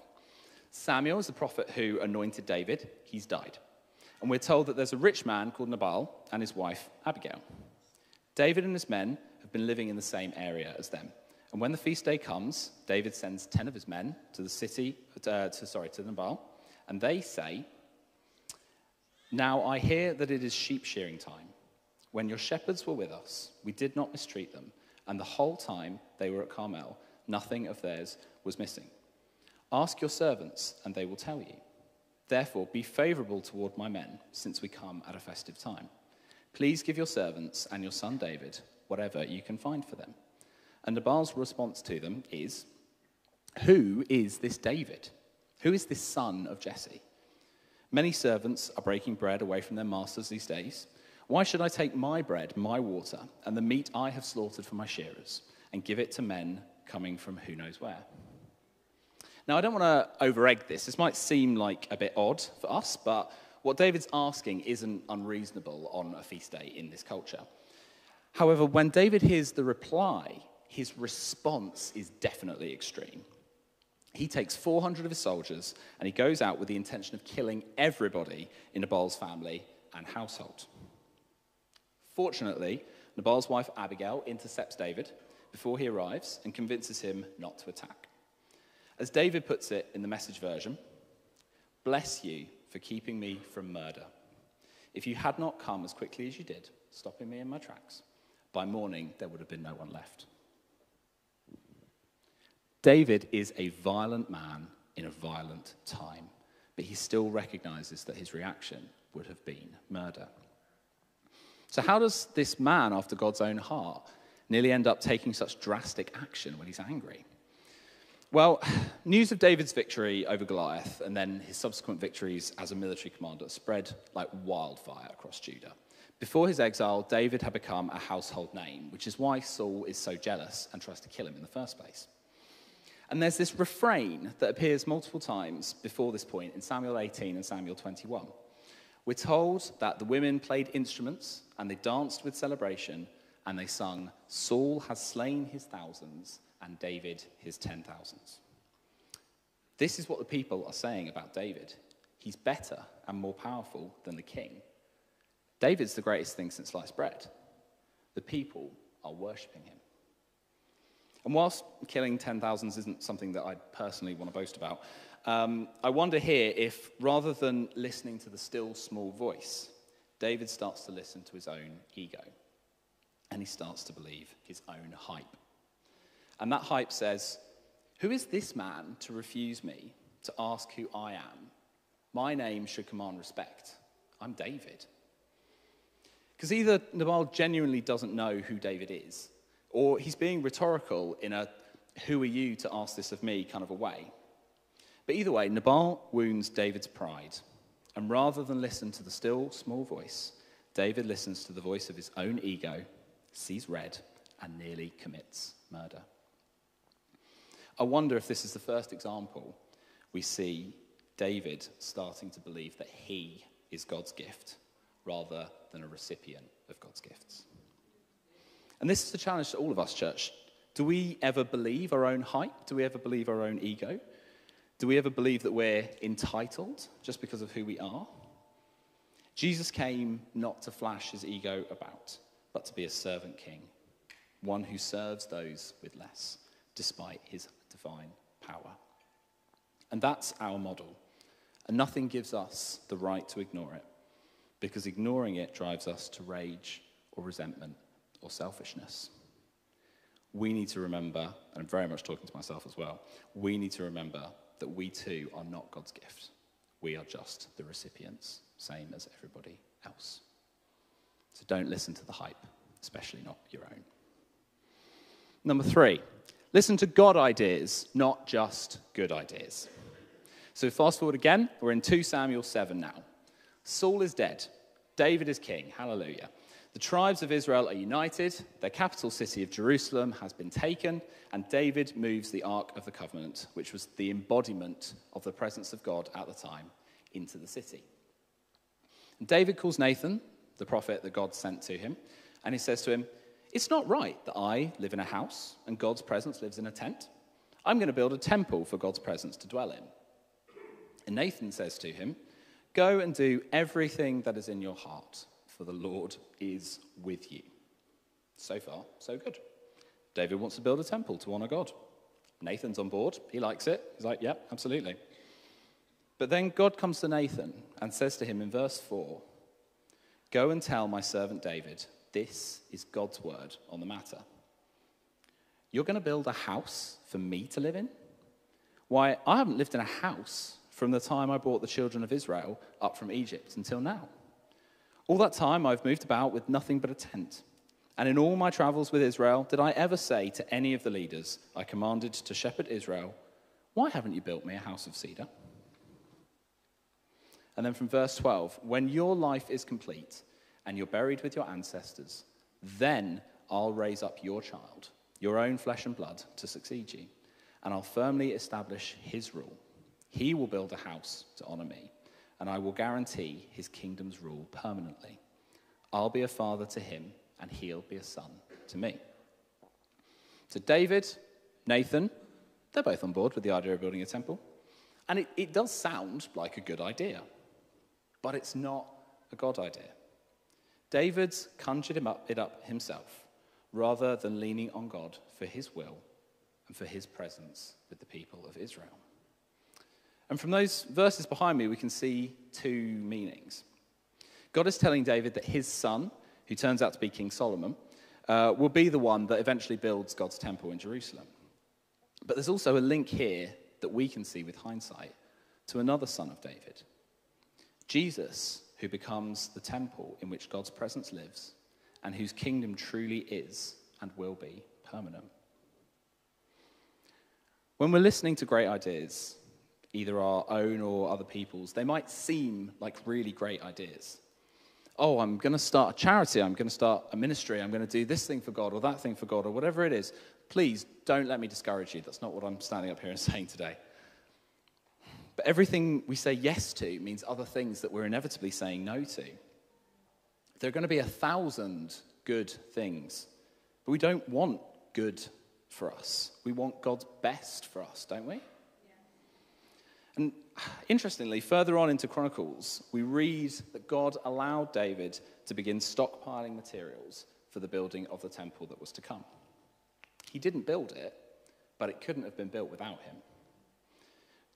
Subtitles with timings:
[0.70, 2.88] Samuel is the prophet who anointed David.
[3.04, 3.58] He's died.
[4.20, 7.42] And we're told that there's a rich man called Nabal and his wife Abigail.
[8.34, 11.12] David and his men have been living in the same area as them.
[11.52, 14.96] And when the feast day comes, David sends 10 of his men to the city,
[15.26, 16.40] uh, to, sorry, to Nabal,
[16.88, 17.66] and they say,
[19.30, 21.48] Now I hear that it is sheep shearing time.
[22.12, 24.72] When your shepherds were with us, we did not mistreat them,
[25.06, 26.98] and the whole time they were at Carmel,
[27.28, 28.86] nothing of theirs was missing.
[29.70, 31.56] Ask your servants, and they will tell you.
[32.28, 35.88] Therefore, be favorable toward my men, since we come at a festive time.
[36.52, 40.14] Please give your servants and your son David whatever you can find for them.
[40.84, 42.66] And Nabal's response to them is
[43.64, 45.08] Who is this David?
[45.60, 47.00] Who is this son of Jesse?
[47.90, 50.86] Many servants are breaking bread away from their masters these days.
[51.28, 54.74] Why should I take my bread, my water, and the meat I have slaughtered for
[54.74, 55.42] my shearers,
[55.72, 58.04] and give it to men coming from who knows where?
[59.46, 59.82] Now, I don't want
[60.20, 60.86] to overegg this.
[60.86, 65.88] This might seem like a bit odd for us, but what David's asking isn't unreasonable
[65.92, 67.40] on a feast day in this culture.
[68.32, 73.24] However, when David hears the reply, his response is definitely extreme.
[74.14, 77.62] He takes 400 of his soldiers and he goes out with the intention of killing
[77.78, 79.62] everybody in Nabal's family
[79.94, 80.66] and household.
[82.14, 82.84] Fortunately,
[83.16, 85.10] Nabal's wife Abigail intercepts David
[85.50, 88.08] before he arrives and convinces him not to attack.
[88.98, 90.76] As David puts it in the message version,
[91.84, 94.06] bless you for keeping me from murder.
[94.94, 98.02] If you had not come as quickly as you did, stopping me in my tracks,
[98.52, 100.26] by morning there would have been no one left.
[102.80, 106.28] David is a violent man in a violent time,
[106.74, 110.26] but he still recognizes that his reaction would have been murder.
[111.68, 114.02] So, how does this man after God's own heart
[114.48, 117.24] nearly end up taking such drastic action when he's angry?
[118.32, 118.62] Well,
[119.04, 123.46] news of David's victory over Goliath and then his subsequent victories as a military commander
[123.50, 125.74] spread like wildfire across Judah.
[126.18, 130.14] Before his exile, David had become a household name, which is why Saul is so
[130.14, 132.08] jealous and tries to kill him in the first place.
[133.10, 137.44] And there's this refrain that appears multiple times before this point in Samuel 18 and
[137.44, 138.26] Samuel 21.
[139.04, 143.08] We're told that the women played instruments and they danced with celebration
[143.44, 148.38] and they sung, Saul has slain his thousands and David his ten thousands.
[149.78, 151.74] This is what the people are saying about David.
[152.18, 152.78] He's better
[153.08, 154.62] and more powerful than the king.
[155.60, 157.26] David's the greatest thing since sliced bread.
[158.14, 158.70] The people
[159.04, 159.78] are worshipping him.
[161.24, 164.82] And whilst killing ten thousands isn't something that I personally want to boast about,
[165.24, 169.68] um, I wonder here if rather than listening to the still small voice,
[170.18, 172.22] David starts to listen to his own ego
[173.30, 175.36] and he starts to believe his own hype.
[176.42, 177.38] And that hype says,
[178.00, 179.94] Who is this man to refuse me,
[180.24, 181.50] to ask who I am?
[182.12, 183.76] My name should command respect.
[184.20, 184.84] I'm David.
[186.36, 189.28] Because either Nabal genuinely doesn't know who David is,
[189.70, 191.48] or he's being rhetorical in a
[192.06, 194.10] who are you to ask this of me kind of a way.
[195.06, 197.36] But either way, Nabal wounds David's pride.
[197.94, 200.32] And rather than listen to the still small voice,
[200.74, 202.82] David listens to the voice of his own ego,
[203.32, 203.96] sees red,
[204.40, 206.02] and nearly commits murder.
[207.82, 209.56] I wonder if this is the first example
[210.12, 210.76] we see
[211.16, 214.54] David starting to believe that he is God's gift
[215.04, 217.42] rather than a recipient of God's gifts.
[218.80, 220.30] And this is the challenge to all of us, church.
[220.74, 222.52] Do we ever believe our own hype?
[222.66, 223.98] Do we ever believe our own ego?
[224.78, 228.06] Do we ever believe that we're entitled just because of who we are?
[229.34, 232.16] Jesus came not to flash his ego about,
[232.52, 233.62] but to be a servant king,
[234.40, 236.38] one who serves those with less,
[236.74, 238.10] despite his divine
[238.46, 238.72] power.
[239.90, 240.96] And that's our model.
[241.66, 243.84] And nothing gives us the right to ignore it,
[244.60, 247.76] because ignoring it drives us to rage or resentment
[248.20, 249.10] or selfishness.
[250.32, 253.02] We need to remember, and I'm very much talking to myself as well,
[253.34, 254.26] we need to remember
[254.60, 256.30] that we too are not God's gift.
[256.80, 260.20] We are just the recipients, same as everybody else.
[261.34, 262.46] So don't listen to the hype,
[262.80, 263.82] especially not your own.
[265.44, 266.00] Number three,
[266.52, 269.68] listen to God ideas, not just good ideas.
[270.54, 272.94] So fast forward again, we're in 2 Samuel 7 now.
[273.64, 274.44] Saul is dead,
[274.96, 276.28] David is king, hallelujah.
[276.72, 281.48] The tribes of Israel are united, their capital city of Jerusalem has been taken, and
[281.48, 285.82] David moves the Ark of the Covenant, which was the embodiment of the presence of
[285.82, 286.70] God at the time,
[287.12, 287.82] into the city.
[289.18, 290.20] And David calls Nathan,
[290.56, 291.96] the prophet that God sent to him,
[292.44, 293.06] and he says to him,
[293.52, 296.70] It's not right that I live in a house and God's presence lives in a
[296.70, 297.08] tent.
[297.64, 299.82] I'm going to build a temple for God's presence to dwell in.
[301.06, 302.16] And Nathan says to him,
[302.74, 307.42] Go and do everything that is in your heart for the Lord is with you.
[308.36, 309.36] So far, so good.
[310.14, 311.70] David wants to build a temple to honor God.
[312.40, 313.18] Nathan's on board.
[313.30, 313.82] He likes it.
[313.96, 314.96] He's like, yep, yeah, absolutely.
[316.18, 319.20] But then God comes to Nathan and says to him in verse 4
[320.30, 324.18] Go and tell my servant David, this is God's word on the matter.
[325.70, 327.88] You're going to build a house for me to live in?
[328.88, 332.12] Why, I haven't lived in a house from the time I brought the children of
[332.12, 334.08] Israel up from Egypt until now.
[335.06, 337.42] All that time I've moved about with nothing but a tent.
[337.96, 340.90] And in all my travels with Israel, did I ever say to any of the
[340.90, 343.14] leaders I commanded to shepherd Israel,
[343.74, 345.28] Why haven't you built me a house of cedar?
[347.56, 350.22] And then from verse 12, when your life is complete
[350.66, 352.24] and you're buried with your ancestors.
[352.78, 354.88] Then I'll raise up your child,
[355.20, 357.06] your own flesh and blood, to succeed you,
[357.62, 359.56] and I'll firmly establish his rule.
[360.10, 361.90] He will build a house to honor me,
[362.40, 365.18] and I will guarantee his kingdom's rule permanently.
[365.92, 368.30] I'll be a father to him, and he'll be a son
[368.68, 368.98] to me.
[370.48, 371.06] So, David,
[371.66, 372.10] Nathan,
[372.72, 374.40] they're both on board with the idea of building a temple.
[375.08, 377.22] And it, it does sound like a good idea,
[378.22, 378.86] but it's not
[379.32, 379.90] a God idea.
[380.92, 383.24] David's conjured him up, it up himself
[383.72, 385.96] rather than leaning on God for his will
[386.68, 388.98] and for his presence with the people of Israel.
[390.28, 393.64] And from those verses behind me, we can see two meanings.
[394.52, 396.10] God is telling David that his son,
[396.46, 397.74] who turns out to be King Solomon,
[398.28, 401.26] uh, will be the one that eventually builds God's temple in Jerusalem.
[402.26, 405.14] But there's also a link here that we can see with hindsight
[405.68, 406.82] to another son of David,
[407.88, 411.52] Jesus, who becomes the temple in which God's presence lives
[412.02, 415.24] and whose kingdom truly is and will be permanent.
[417.78, 419.36] When we're listening to great ideas,
[419.92, 424.18] either our own or other people's, they might seem like really great ideas.
[424.98, 427.86] Oh, I'm going to start a charity, I'm going to start a ministry, I'm going
[427.86, 430.12] to do this thing for God or that thing for God or whatever it is.
[430.48, 432.00] Please don't let me discourage you.
[432.00, 433.76] That's not what I'm standing up here and saying today.
[435.36, 439.24] But everything we say yes to means other things that we're inevitably saying no to.
[440.60, 443.26] There are going to be a thousand good things,
[443.84, 444.60] but we don't want
[444.92, 445.22] good
[445.68, 446.32] for us.
[446.44, 448.34] We want God's best for us, don't we?
[448.34, 448.40] Yeah.
[450.16, 450.32] And
[450.88, 457.26] interestingly, further on into Chronicles, we read that God allowed David to begin stockpiling materials
[457.50, 459.24] for the building of the temple that was to come.
[460.30, 461.14] He didn't build it,
[461.78, 463.16] but it couldn't have been built without him.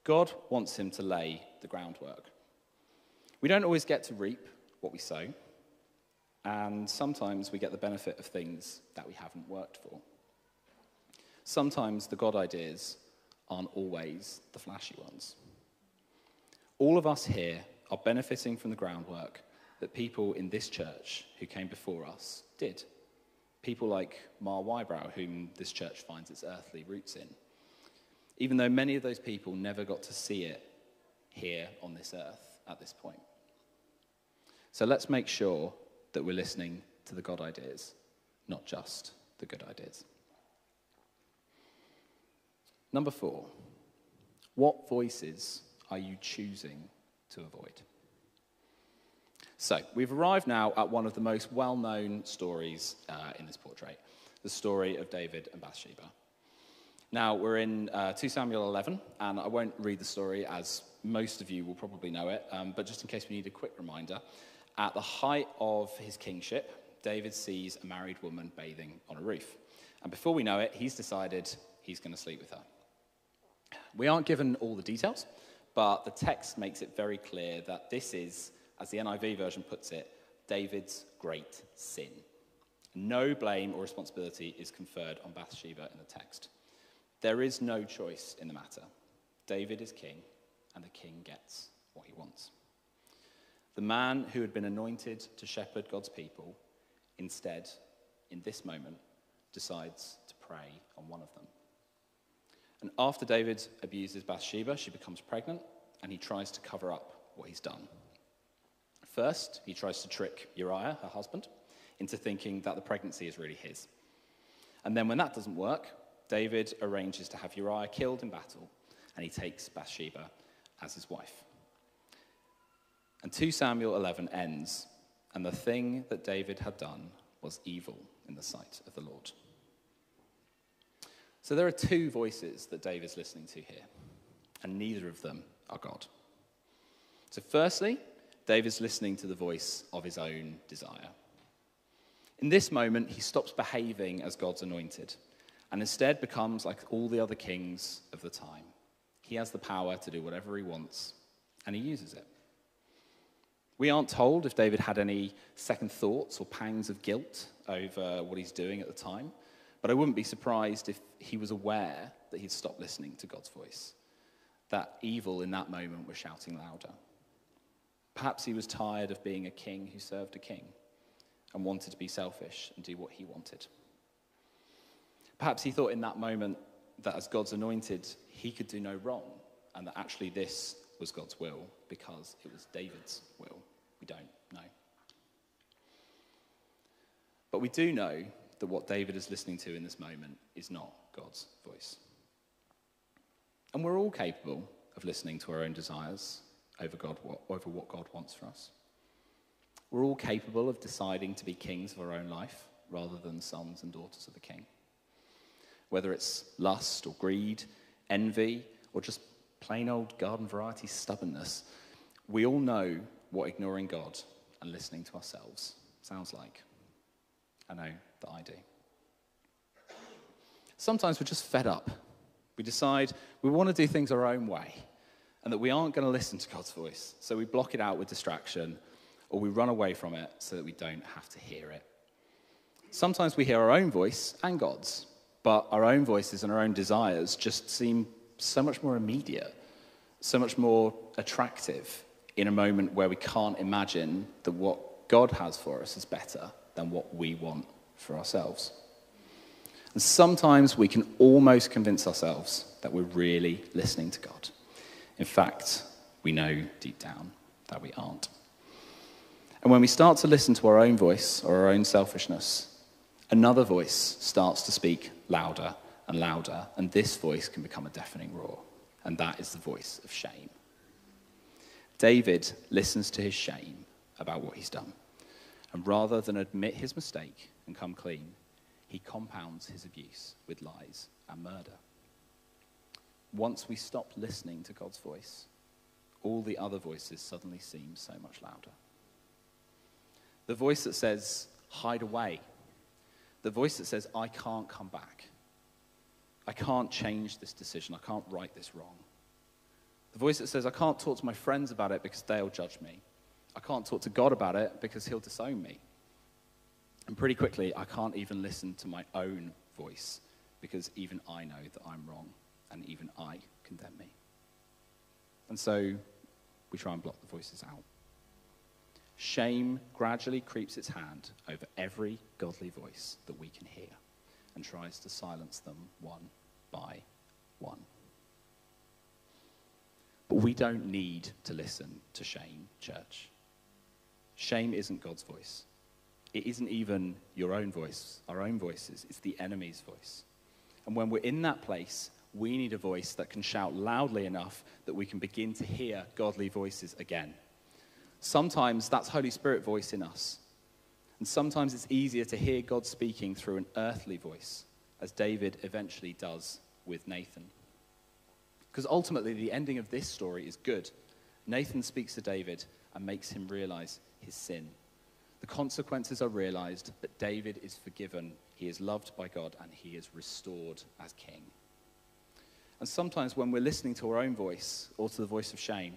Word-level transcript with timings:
God 0.07 0.33
wants 0.51 0.77
him 0.77 0.89
to 0.93 1.03
lay 1.03 1.43
the 1.63 1.67
groundwork. 1.67 2.31
We 3.41 3.49
don't 3.49 3.65
always 3.65 3.85
get 3.85 4.05
to 4.05 4.15
reap 4.15 4.47
what 4.81 4.93
we 4.93 5.01
sow, 5.01 5.27
and 6.45 6.89
sometimes 6.89 7.51
we 7.51 7.59
get 7.59 7.73
the 7.73 7.77
benefit 7.77 8.17
of 8.21 8.25
things 8.25 8.83
that 8.95 9.05
we 9.05 9.15
haven't 9.15 9.49
worked 9.49 9.79
for. 9.79 9.99
Sometimes 11.43 12.07
the 12.07 12.15
God 12.15 12.37
ideas 12.37 12.99
aren't 13.49 13.71
always 13.75 14.43
the 14.53 14.61
flashy 14.61 14.95
ones. 14.97 15.35
All 16.79 16.99
of 16.99 17.07
us 17.09 17.27
here 17.27 17.65
are 17.91 17.99
benefiting 18.05 18.57
from 18.57 18.71
the 18.71 18.77
groundwork 18.77 19.43
that 19.81 19.93
people 19.93 20.35
in 20.35 20.49
this 20.49 20.69
church 20.69 21.25
who 21.41 21.47
came 21.47 21.67
before 21.67 22.07
us 22.07 22.45
did 22.59 22.85
people 23.61 23.89
like 23.89 24.21
Mar 24.39 24.63
Wybrow, 24.63 25.13
whom 25.15 25.51
this 25.57 25.73
church 25.73 26.03
finds 26.03 26.31
its 26.31 26.45
earthly 26.45 26.85
roots 26.87 27.17
in. 27.17 27.27
Even 28.39 28.57
though 28.57 28.69
many 28.69 28.97
of 28.97 29.03
those 29.03 29.19
people 29.19 29.55
never 29.55 29.85
got 29.85 30.03
to 30.05 30.13
see 30.13 30.45
it 30.45 30.63
here 31.31 31.69
on 31.83 31.95
this 31.95 32.15
earth 32.15 32.61
at 32.69 32.79
this 32.81 32.93
point. 32.93 33.21
So 34.73 34.85
let's 34.85 35.09
make 35.09 35.29
sure 35.29 35.73
that 36.13 36.25
we're 36.25 36.35
listening 36.35 36.83
to 37.07 37.15
the 37.15 37.23
God 37.23 37.41
ideas, 37.41 37.95
not 38.49 38.67
just 38.67 39.13
the 39.39 39.47
good 39.47 39.63
ideas. 39.69 40.05
Number 42.93 43.11
four, 43.11 43.47
what 44.55 44.89
voices 44.89 45.63
are 45.91 45.99
you 45.99 46.17
choosing 46.21 46.89
to 47.31 47.41
avoid? 47.41 47.83
So, 49.59 49.81
we've 49.95 50.13
arrived 50.13 50.47
now 50.47 50.73
at 50.77 50.91
one 50.91 51.07
of 51.07 51.15
the 51.15 51.21
most 51.21 51.53
well 51.53 51.77
known 51.77 52.25
stories 52.25 52.97
uh, 53.09 53.33
in 53.39 53.47
this 53.47 53.57
portrait 53.57 53.99
the 54.43 54.51
story 54.51 54.97
of 54.97 55.11
David 55.11 55.49
and 55.53 55.61
Bathsheba. 55.61 56.05
Now, 57.13 57.35
we're 57.35 57.59
in 57.59 57.89
uh, 57.91 58.13
2 58.13 58.29
Samuel 58.29 58.69
11, 58.69 59.01
and 59.21 59.39
I 59.39 59.47
won't 59.47 59.75
read 59.79 60.01
the 60.01 60.05
story 60.05 60.45
as 60.45 60.83
most 61.05 61.41
of 61.41 61.51
you 61.51 61.65
will 61.65 61.75
probably 61.75 62.11
know 62.11 62.29
it, 62.31 62.45
um, 62.51 62.73
but 62.75 62.85
just 62.85 63.03
in 63.03 63.09
case 63.09 63.27
we 63.31 63.37
need 63.37 63.47
a 63.47 63.51
quick 63.51 63.73
reminder, 63.79 64.19
at 64.77 64.93
the 64.93 65.01
height 65.01 65.49
of 65.61 65.97
his 65.99 66.17
kingship, 66.17 67.01
David 67.03 67.33
sees 67.33 67.79
a 67.83 67.87
married 67.87 68.17
woman 68.23 68.51
bathing 68.57 69.01
on 69.09 69.17
a 69.17 69.21
roof. 69.21 69.57
And 70.03 70.11
before 70.11 70.35
we 70.35 70.43
know 70.43 70.59
it, 70.59 70.73
he's 70.75 70.97
decided 70.97 71.55
he's 71.83 72.01
going 72.01 72.15
to 72.15 72.21
sleep 72.21 72.41
with 72.41 72.51
her. 72.51 72.61
We 73.97 74.09
aren't 74.09 74.27
given 74.27 74.57
all 74.57 74.75
the 74.75 74.83
details, 74.83 75.27
but 75.75 76.05
the 76.05 76.11
text 76.11 76.59
makes 76.59 76.83
it 76.83 76.97
very 76.97 77.19
clear 77.19 77.63
that 77.69 77.89
this 77.89 78.15
is 78.15 78.51
as 78.81 78.91
the 78.91 78.99
NIV 78.99 79.39
version 79.39 79.63
puts 79.63 79.93
it, 79.93 80.11
David's 80.49 81.07
great 81.19 81.63
sin. 81.77 82.11
No 82.95 83.35
blame 83.35 83.75
or 83.75 83.83
responsibility 83.83 84.55
is 84.59 84.71
conferred 84.71 85.19
on 85.25 85.33
Bathsheba 85.33 85.89
in 85.93 85.99
the 85.99 86.05
text. 86.05 86.49
There 87.27 87.43
is 87.43 87.61
no 87.61 87.83
choice 87.83 88.37
in 88.41 88.47
the 88.47 88.55
matter. 88.55 88.83
David 89.49 89.81
is 89.81 89.91
king, 89.91 90.19
and 90.77 90.85
the 90.85 90.89
king 90.91 91.23
gets 91.25 91.71
what 91.93 92.07
he 92.07 92.13
wants. 92.17 92.53
The 93.75 93.83
man 93.83 94.27
who 94.33 94.43
had 94.43 94.55
been 94.55 94.65
anointed 94.65 95.27
to 95.37 95.45
shepherd 95.45 95.89
God's 95.91 96.09
people, 96.09 96.57
instead, 97.19 97.69
in 98.31 98.43
this 98.43 98.65
moment, 98.65 98.99
decides 99.53 100.19
to 100.29 100.37
prey 100.37 100.81
on 100.97 101.09
one 101.09 101.21
of 101.21 101.35
them. 101.35 101.49
And 102.81 102.93
after 102.97 103.25
David 103.25 103.67
abuses 103.83 104.23
Bathsheba, 104.23 104.77
she 104.77 104.93
becomes 104.93 105.21
pregnant, 105.21 105.63
and 106.05 106.13
he 106.13 106.19
tries 106.19 106.53
to 106.53 106.61
cover 106.61 106.93
up 106.93 107.33
what 107.35 107.49
he's 107.49 107.59
done. 107.59 107.89
First, 109.05 109.63
he 109.67 109.75
tries 109.75 110.01
to 110.03 110.09
trick 110.09 110.49
Uriah, 110.55 110.97
her 111.03 111.09
husband, 111.09 111.49
into 111.99 112.17
thinking 112.17 112.61
that 112.61 112.77
the 112.77 112.83
pregnancy 112.83 113.27
is 113.27 113.37
really 113.37 113.55
his. 113.55 113.89
And 114.85 114.97
then, 114.97 115.09
when 115.09 115.19
that 115.19 115.35
doesn't 115.35 115.57
work, 115.57 115.89
David 116.29 116.75
arranges 116.83 117.29
to 117.31 117.37
have 117.37 117.57
Uriah 117.57 117.89
killed 117.89 118.23
in 118.23 118.31
battle, 118.31 118.69
and 119.15 119.25
he 119.25 119.31
takes 119.31 119.69
Bathsheba 119.69 120.31
as 120.83 120.95
his 120.95 121.09
wife. 121.09 121.45
And 123.23 123.33
2 123.33 123.51
Samuel 123.51 123.97
11 123.97 124.29
ends, 124.31 124.87
and 125.35 125.45
the 125.45 125.53
thing 125.53 126.05
that 126.11 126.25
David 126.25 126.59
had 126.59 126.77
done 126.77 127.11
was 127.43 127.61
evil 127.65 127.99
in 128.29 128.35
the 128.35 128.43
sight 128.43 128.81
of 128.87 128.95
the 128.95 129.01
Lord. 129.01 129.31
So 131.43 131.55
there 131.55 131.67
are 131.67 131.73
two 131.73 132.11
voices 132.11 132.67
that 132.67 132.83
David's 132.83 133.17
listening 133.17 133.47
to 133.47 133.61
here, 133.61 133.85
and 134.63 134.79
neither 134.79 135.09
of 135.09 135.23
them 135.23 135.45
are 135.71 135.79
God. 135.79 136.07
So, 137.31 137.43
firstly, 137.49 137.99
David's 138.47 138.81
listening 138.81 139.17
to 139.17 139.27
the 139.27 139.35
voice 139.35 139.85
of 139.93 140.05
his 140.05 140.19
own 140.19 140.57
desire. 140.69 141.09
In 142.41 142.49
this 142.49 142.71
moment, 142.71 143.11
he 143.11 143.21
stops 143.21 143.53
behaving 143.53 144.23
as 144.23 144.37
God's 144.37 144.63
anointed 144.63 145.15
and 145.73 145.81
instead 145.81 146.21
becomes 146.21 146.65
like 146.65 146.79
all 146.91 147.09
the 147.09 147.21
other 147.21 147.35
kings 147.35 148.03
of 148.13 148.21
the 148.21 148.31
time. 148.31 148.65
He 149.21 149.35
has 149.37 149.51
the 149.51 149.59
power 149.59 149.97
to 149.97 150.11
do 150.11 150.23
whatever 150.23 150.57
he 150.57 150.63
wants, 150.63 151.15
and 151.67 151.75
he 151.75 151.83
uses 151.83 152.15
it. 152.15 152.27
We 153.79 153.91
aren't 153.91 154.09
told 154.09 154.47
if 154.47 154.55
David 154.55 154.81
had 154.81 154.99
any 154.99 155.35
second 155.55 155.93
thoughts 155.93 156.41
or 156.41 156.47
pangs 156.47 156.89
of 156.89 157.03
guilt 157.03 157.47
over 157.69 158.23
what 158.23 158.39
he's 158.39 158.53
doing 158.53 158.81
at 158.81 158.87
the 158.87 158.93
time, 158.93 159.33
but 159.83 159.91
I 159.91 159.95
wouldn't 159.95 160.17
be 160.17 160.23
surprised 160.23 160.89
if 160.89 161.01
he 161.19 161.37
was 161.37 161.51
aware 161.51 162.13
that 162.31 162.41
he'd 162.41 162.51
stopped 162.51 162.81
listening 162.81 163.17
to 163.17 163.27
God's 163.27 163.51
voice, 163.51 163.95
that 164.71 164.95
evil 165.03 165.43
in 165.43 165.51
that 165.51 165.71
moment 165.71 166.09
was 166.09 166.17
shouting 166.17 166.59
louder. 166.59 166.91
Perhaps 168.15 168.45
he 168.45 168.55
was 168.55 168.67
tired 168.67 169.11
of 169.11 169.23
being 169.23 169.47
a 169.47 169.51
king 169.51 169.91
who 169.93 169.99
served 169.99 170.35
a 170.37 170.39
king 170.39 170.65
and 171.55 171.65
wanted 171.65 171.91
to 171.91 171.97
be 171.99 172.09
selfish 172.09 172.73
and 172.77 172.85
do 172.85 172.97
what 172.97 173.13
he 173.13 173.25
wanted. 173.25 173.67
Perhaps 175.39 175.63
he 175.63 175.71
thought 175.71 175.93
in 175.93 176.01
that 176.01 176.19
moment 176.19 176.57
that 177.03 177.15
as 177.15 177.29
God's 177.29 177.53
anointed, 177.53 178.07
he 178.29 178.51
could 178.51 178.69
do 178.69 178.81
no 178.81 178.95
wrong, 179.03 179.23
and 179.75 179.87
that 179.87 179.95
actually 179.97 180.31
this 180.31 180.77
was 180.99 181.11
God's 181.11 181.39
will 181.39 181.67
because 181.89 182.37
it 182.45 182.53
was 182.53 182.67
David's 182.73 183.23
will. 183.39 183.59
We 184.01 184.07
don't 184.07 184.21
know. 184.53 184.61
But 187.51 187.61
we 187.61 187.69
do 187.69 187.93
know 187.93 188.25
that 188.59 188.67
what 188.67 188.87
David 188.87 189.17
is 189.17 189.31
listening 189.31 189.59
to 189.59 189.75
in 189.75 189.83
this 189.83 189.99
moment 189.99 190.39
is 190.55 190.71
not 190.71 190.93
God's 191.15 191.47
voice. 191.67 191.97
And 193.75 193.85
we're 193.85 193.99
all 193.99 194.11
capable 194.11 194.69
of 194.97 195.05
listening 195.05 195.39
to 195.41 195.53
our 195.53 195.63
own 195.63 195.75
desires 195.75 196.41
over, 196.81 196.97
God, 196.97 197.19
over 197.49 197.69
what 197.69 197.89
God 197.89 198.07
wants 198.13 198.33
for 198.33 198.47
us. 198.47 198.71
We're 199.91 200.05
all 200.05 200.17
capable 200.17 200.69
of 200.69 200.81
deciding 200.81 201.35
to 201.37 201.45
be 201.45 201.55
kings 201.55 201.93
of 201.93 202.01
our 202.01 202.13
own 202.13 202.29
life 202.29 202.65
rather 202.91 203.17
than 203.23 203.41
sons 203.41 203.83
and 203.83 203.93
daughters 203.93 204.27
of 204.27 204.35
the 204.35 204.41
king. 204.41 204.65
Whether 205.91 206.13
it's 206.13 206.45
lust 206.59 207.07
or 207.07 207.15
greed, 207.19 207.65
envy, 208.11 208.65
or 208.93 209.01
just 209.01 209.21
plain 209.61 209.89
old 209.89 210.19
garden 210.19 210.47
variety 210.47 210.87
stubbornness, 210.87 211.65
we 212.29 212.45
all 212.47 212.59
know 212.59 212.99
what 213.31 213.49
ignoring 213.49 213.87
God 213.87 214.19
and 214.61 214.73
listening 214.73 215.05
to 215.05 215.15
ourselves 215.15 215.75
sounds 216.03 216.33
like. 216.33 216.63
I 217.69 217.75
know 217.75 217.91
that 218.21 218.31
I 218.31 218.43
do. 218.43 218.53
Sometimes 220.77 221.19
we're 221.19 221.27
just 221.27 221.45
fed 221.45 221.67
up. 221.67 221.91
We 222.57 222.65
decide 222.65 223.13
we 223.43 223.51
want 223.51 223.69
to 223.69 223.73
do 223.73 223.87
things 223.87 224.13
our 224.13 224.27
own 224.27 224.47
way 224.47 224.75
and 225.45 225.53
that 225.53 225.59
we 225.59 225.71
aren't 225.71 225.95
going 225.95 226.05
to 226.05 226.11
listen 226.11 226.39
to 226.39 226.49
God's 226.49 226.73
voice. 226.73 227.15
So 227.21 227.37
we 227.37 227.45
block 227.45 227.75
it 227.75 227.81
out 227.81 227.99
with 227.99 228.09
distraction 228.09 228.79
or 229.31 229.41
we 229.41 229.49
run 229.49 229.69
away 229.69 229.95
from 229.95 230.15
it 230.15 230.31
so 230.39 230.57
that 230.57 230.65
we 230.65 230.73
don't 230.73 231.05
have 231.15 231.29
to 231.31 231.39
hear 231.39 231.71
it. 231.71 231.83
Sometimes 232.91 233.37
we 233.37 233.45
hear 233.45 233.61
our 233.61 233.71
own 233.71 233.91
voice 233.91 234.37
and 234.43 234.59
God's, 234.59 235.07
but 235.47 235.69
our 235.71 235.85
own 235.85 236.05
voices 236.05 236.43
and 236.43 236.53
our 236.53 236.59
own 236.59 236.73
desires 236.73 237.37
just 237.37 237.71
seem 237.71 238.05
so 238.37 238.65
much 238.65 238.83
more 238.83 238.97
immediate, 238.97 239.55
so 240.19 240.41
much 240.41 240.59
more 240.59 240.93
attractive 241.19 242.03
in 242.37 242.49
a 242.49 242.51
moment 242.51 242.93
where 242.95 243.09
we 243.09 243.15
can't 243.15 243.57
imagine 243.61 244.27
that 244.43 244.51
what 244.51 245.07
God 245.07 245.31
has 245.31 245.57
for 245.57 245.81
us 245.81 245.97
is 245.97 246.05
better 246.05 246.51
than 246.75 246.91
what 246.91 247.15
we 247.15 247.37
want 247.37 247.65
for 247.95 248.19
ourselves. 248.19 248.73
And 249.93 250.03
sometimes 250.03 250.77
we 250.77 250.89
can 250.89 251.07
almost 251.21 251.71
convince 251.71 252.09
ourselves 252.09 252.65
that 252.83 252.93
we're 252.93 253.03
really 253.03 253.63
listening 253.73 254.11
to 254.11 254.19
God. 254.19 254.49
In 255.17 255.27
fact, 255.27 255.85
we 256.25 256.33
know 256.33 256.65
deep 256.81 256.99
down 256.99 257.31
that 257.69 257.81
we 257.81 257.93
aren't. 257.97 258.27
And 259.63 259.71
when 259.71 259.81
we 259.81 259.87
start 259.87 260.19
to 260.19 260.27
listen 260.27 260.55
to 260.55 260.67
our 260.67 260.81
own 260.81 260.97
voice 260.97 261.45
or 261.45 261.55
our 261.55 261.69
own 261.69 261.85
selfishness, 261.85 262.76
another 263.31 263.65
voice 263.65 264.17
starts 264.21 264.63
to 264.63 264.73
speak 264.73 265.11
louder 265.29 265.75
and 266.09 266.21
louder, 266.21 266.67
and 266.77 266.91
this 266.91 267.17
voice 267.17 267.49
can 267.49 267.63
become 267.63 267.87
a 267.87 267.91
deafening 267.91 268.33
roar. 268.35 268.59
And 269.05 269.19
that 269.19 269.41
is 269.41 269.53
the 269.53 269.59
voice 269.59 270.01
of 270.05 270.13
shame. 270.13 270.51
David 271.99 272.53
listens 272.71 273.11
to 273.13 273.23
his 273.23 273.35
shame 273.35 273.85
about 274.19 274.43
what 274.43 274.55
he's 274.55 274.71
done. 274.71 274.93
And 275.73 275.87
rather 275.87 276.21
than 276.21 276.37
admit 276.37 276.75
his 276.75 276.97
mistake 276.97 277.51
and 277.67 277.77
come 277.77 277.95
clean, 277.95 278.33
he 278.89 278.99
compounds 278.99 279.67
his 279.67 279.85
abuse 279.85 280.35
with 280.47 280.63
lies 280.63 281.09
and 281.29 281.43
murder. 281.43 281.73
Once 283.33 283.69
we 283.69 283.77
stop 283.77 284.11
listening 284.17 284.63
to 284.63 284.73
God's 284.73 284.99
voice, 284.99 285.47
all 286.23 286.43
the 286.43 286.59
other 286.59 286.79
voices 286.79 287.21
suddenly 287.21 287.59
seem 287.59 287.91
so 287.95 288.15
much 288.23 288.41
louder. 288.43 288.71
The 290.47 290.55
voice 290.55 290.85
that 290.85 290.95
says, 290.95 291.49
hide 291.69 292.03
away. 292.03 292.41
The 293.47 293.53
voice 293.53 293.79
that 293.79 293.85
says, 293.85 294.09
I 294.13 294.27
can't 294.27 294.69
come 294.69 294.89
back. 294.89 295.29
I 296.49 296.53
can't 296.53 296.91
change 296.91 297.39
this 297.39 297.53
decision. 297.53 297.95
I 297.95 298.05
can't 298.05 298.25
right 298.29 298.53
this 298.57 298.75
wrong. 298.75 298.97
The 300.15 300.19
voice 300.19 300.39
that 300.39 300.49
says, 300.49 300.67
I 300.67 300.71
can't 300.71 300.99
talk 300.99 301.19
to 301.21 301.25
my 301.25 301.33
friends 301.33 301.71
about 301.71 301.93
it 301.93 302.03
because 302.03 302.23
they'll 302.23 302.49
judge 302.49 302.81
me. 302.81 302.99
I 303.55 303.61
can't 303.61 303.87
talk 303.87 304.01
to 304.01 304.11
God 304.11 304.33
about 304.33 304.57
it 304.57 304.81
because 304.81 305.07
he'll 305.07 305.21
disown 305.21 305.63
me. 305.63 305.79
And 307.07 307.17
pretty 307.17 307.37
quickly, 307.37 307.73
I 307.77 307.85
can't 307.85 308.17
even 308.17 308.43
listen 308.43 308.75
to 308.79 308.89
my 308.89 309.05
own 309.15 309.53
voice 309.79 310.23
because 310.61 310.91
even 310.97 311.21
I 311.29 311.45
know 311.45 311.63
that 311.73 311.83
I'm 311.87 312.05
wrong 312.05 312.31
and 312.73 312.85
even 312.87 313.11
I 313.17 313.39
condemn 313.63 313.97
me. 313.97 314.11
And 315.49 315.57
so 315.57 315.95
we 316.73 316.79
try 316.81 316.95
and 316.95 317.01
block 317.01 317.21
the 317.21 317.29
voices 317.29 317.63
out. 317.63 317.85
Shame 319.17 319.81
gradually 319.95 320.41
creeps 320.41 320.77
its 320.77 320.89
hand 320.89 321.31
over 321.49 321.67
every 321.79 322.19
godly 322.39 322.69
voice 322.69 323.17
that 323.27 323.39
we 323.39 323.49
can 323.49 323.67
hear 323.67 323.89
and 324.55 324.65
tries 324.65 324.99
to 325.01 325.09
silence 325.09 325.61
them 325.61 325.89
one 326.01 326.29
by 326.71 327.03
one. 327.59 327.81
But 330.29 330.37
we 330.37 330.55
don't 330.55 330.87
need 330.87 331.29
to 331.45 331.55
listen 331.55 332.01
to 332.15 332.25
shame, 332.25 332.69
church. 332.81 333.31
Shame 334.35 334.75
isn't 334.75 335.03
God's 335.03 335.23
voice. 335.23 335.65
It 336.35 336.47
isn't 336.47 336.69
even 336.69 337.17
your 337.35 337.55
own 337.55 337.73
voice, 337.73 338.21
our 338.29 338.43
own 338.43 338.59
voices. 338.59 339.07
It's 339.09 339.21
the 339.21 339.37
enemy's 339.41 339.81
voice. 339.81 340.25
And 340.87 340.95
when 340.95 341.09
we're 341.09 341.23
in 341.23 341.41
that 341.43 341.63
place, 341.63 342.11
we 342.35 342.59
need 342.59 342.75
a 342.75 342.79
voice 342.79 343.15
that 343.15 343.31
can 343.31 343.41
shout 343.41 343.75
loudly 343.75 344.27
enough 344.27 344.63
that 344.85 344.95
we 344.95 345.07
can 345.07 345.19
begin 345.19 345.55
to 345.55 345.65
hear 345.65 346.05
godly 346.15 346.51
voices 346.51 346.95
again. 346.99 347.33
Sometimes 348.27 348.89
that's 348.89 349.07
Holy 349.07 349.31
Spirit 349.31 349.63
voice 349.63 349.93
in 349.93 350.03
us. 350.03 350.41
And 351.21 351.29
sometimes 351.29 351.75
it's 351.75 351.87
easier 351.91 352.25
to 352.25 352.37
hear 352.37 352.61
God 352.61 352.85
speaking 352.85 353.37
through 353.37 353.59
an 353.59 353.67
earthly 353.77 354.17
voice, 354.17 354.65
as 355.01 355.13
David 355.13 355.59
eventually 355.63 356.13
does 356.15 356.59
with 356.87 357.07
Nathan. 357.07 357.45
Because 358.73 358.85
ultimately, 358.85 359.33
the 359.33 359.53
ending 359.53 359.79
of 359.79 359.91
this 359.91 360.09
story 360.09 360.45
is 360.45 360.57
good. 360.57 360.91
Nathan 361.47 361.85
speaks 361.85 362.17
to 362.17 362.21
David 362.21 362.65
and 362.97 363.07
makes 363.07 363.31
him 363.31 363.47
realize 363.47 364.01
his 364.19 364.35
sin. 364.35 364.71
The 365.41 365.47
consequences 365.47 366.21
are 366.21 366.29
realized 366.29 366.91
that 367.03 367.17
David 367.19 367.61
is 367.63 367.77
forgiven, 367.77 368.33
he 368.57 368.67
is 368.67 368.81
loved 368.81 369.13
by 369.17 369.29
God, 369.29 369.55
and 369.63 369.71
he 369.73 369.91
is 369.91 370.11
restored 370.13 370.83
as 370.99 371.13
king. 371.13 371.43
And 372.81 372.89
sometimes 372.89 373.37
when 373.37 373.53
we're 373.53 373.63
listening 373.63 373.95
to 373.95 374.11
our 374.11 374.19
own 374.19 374.35
voice 374.35 374.89
or 374.99 375.09
to 375.09 375.17
the 375.17 375.27
voice 375.27 375.53
of 375.53 375.61
shame, 375.61 375.95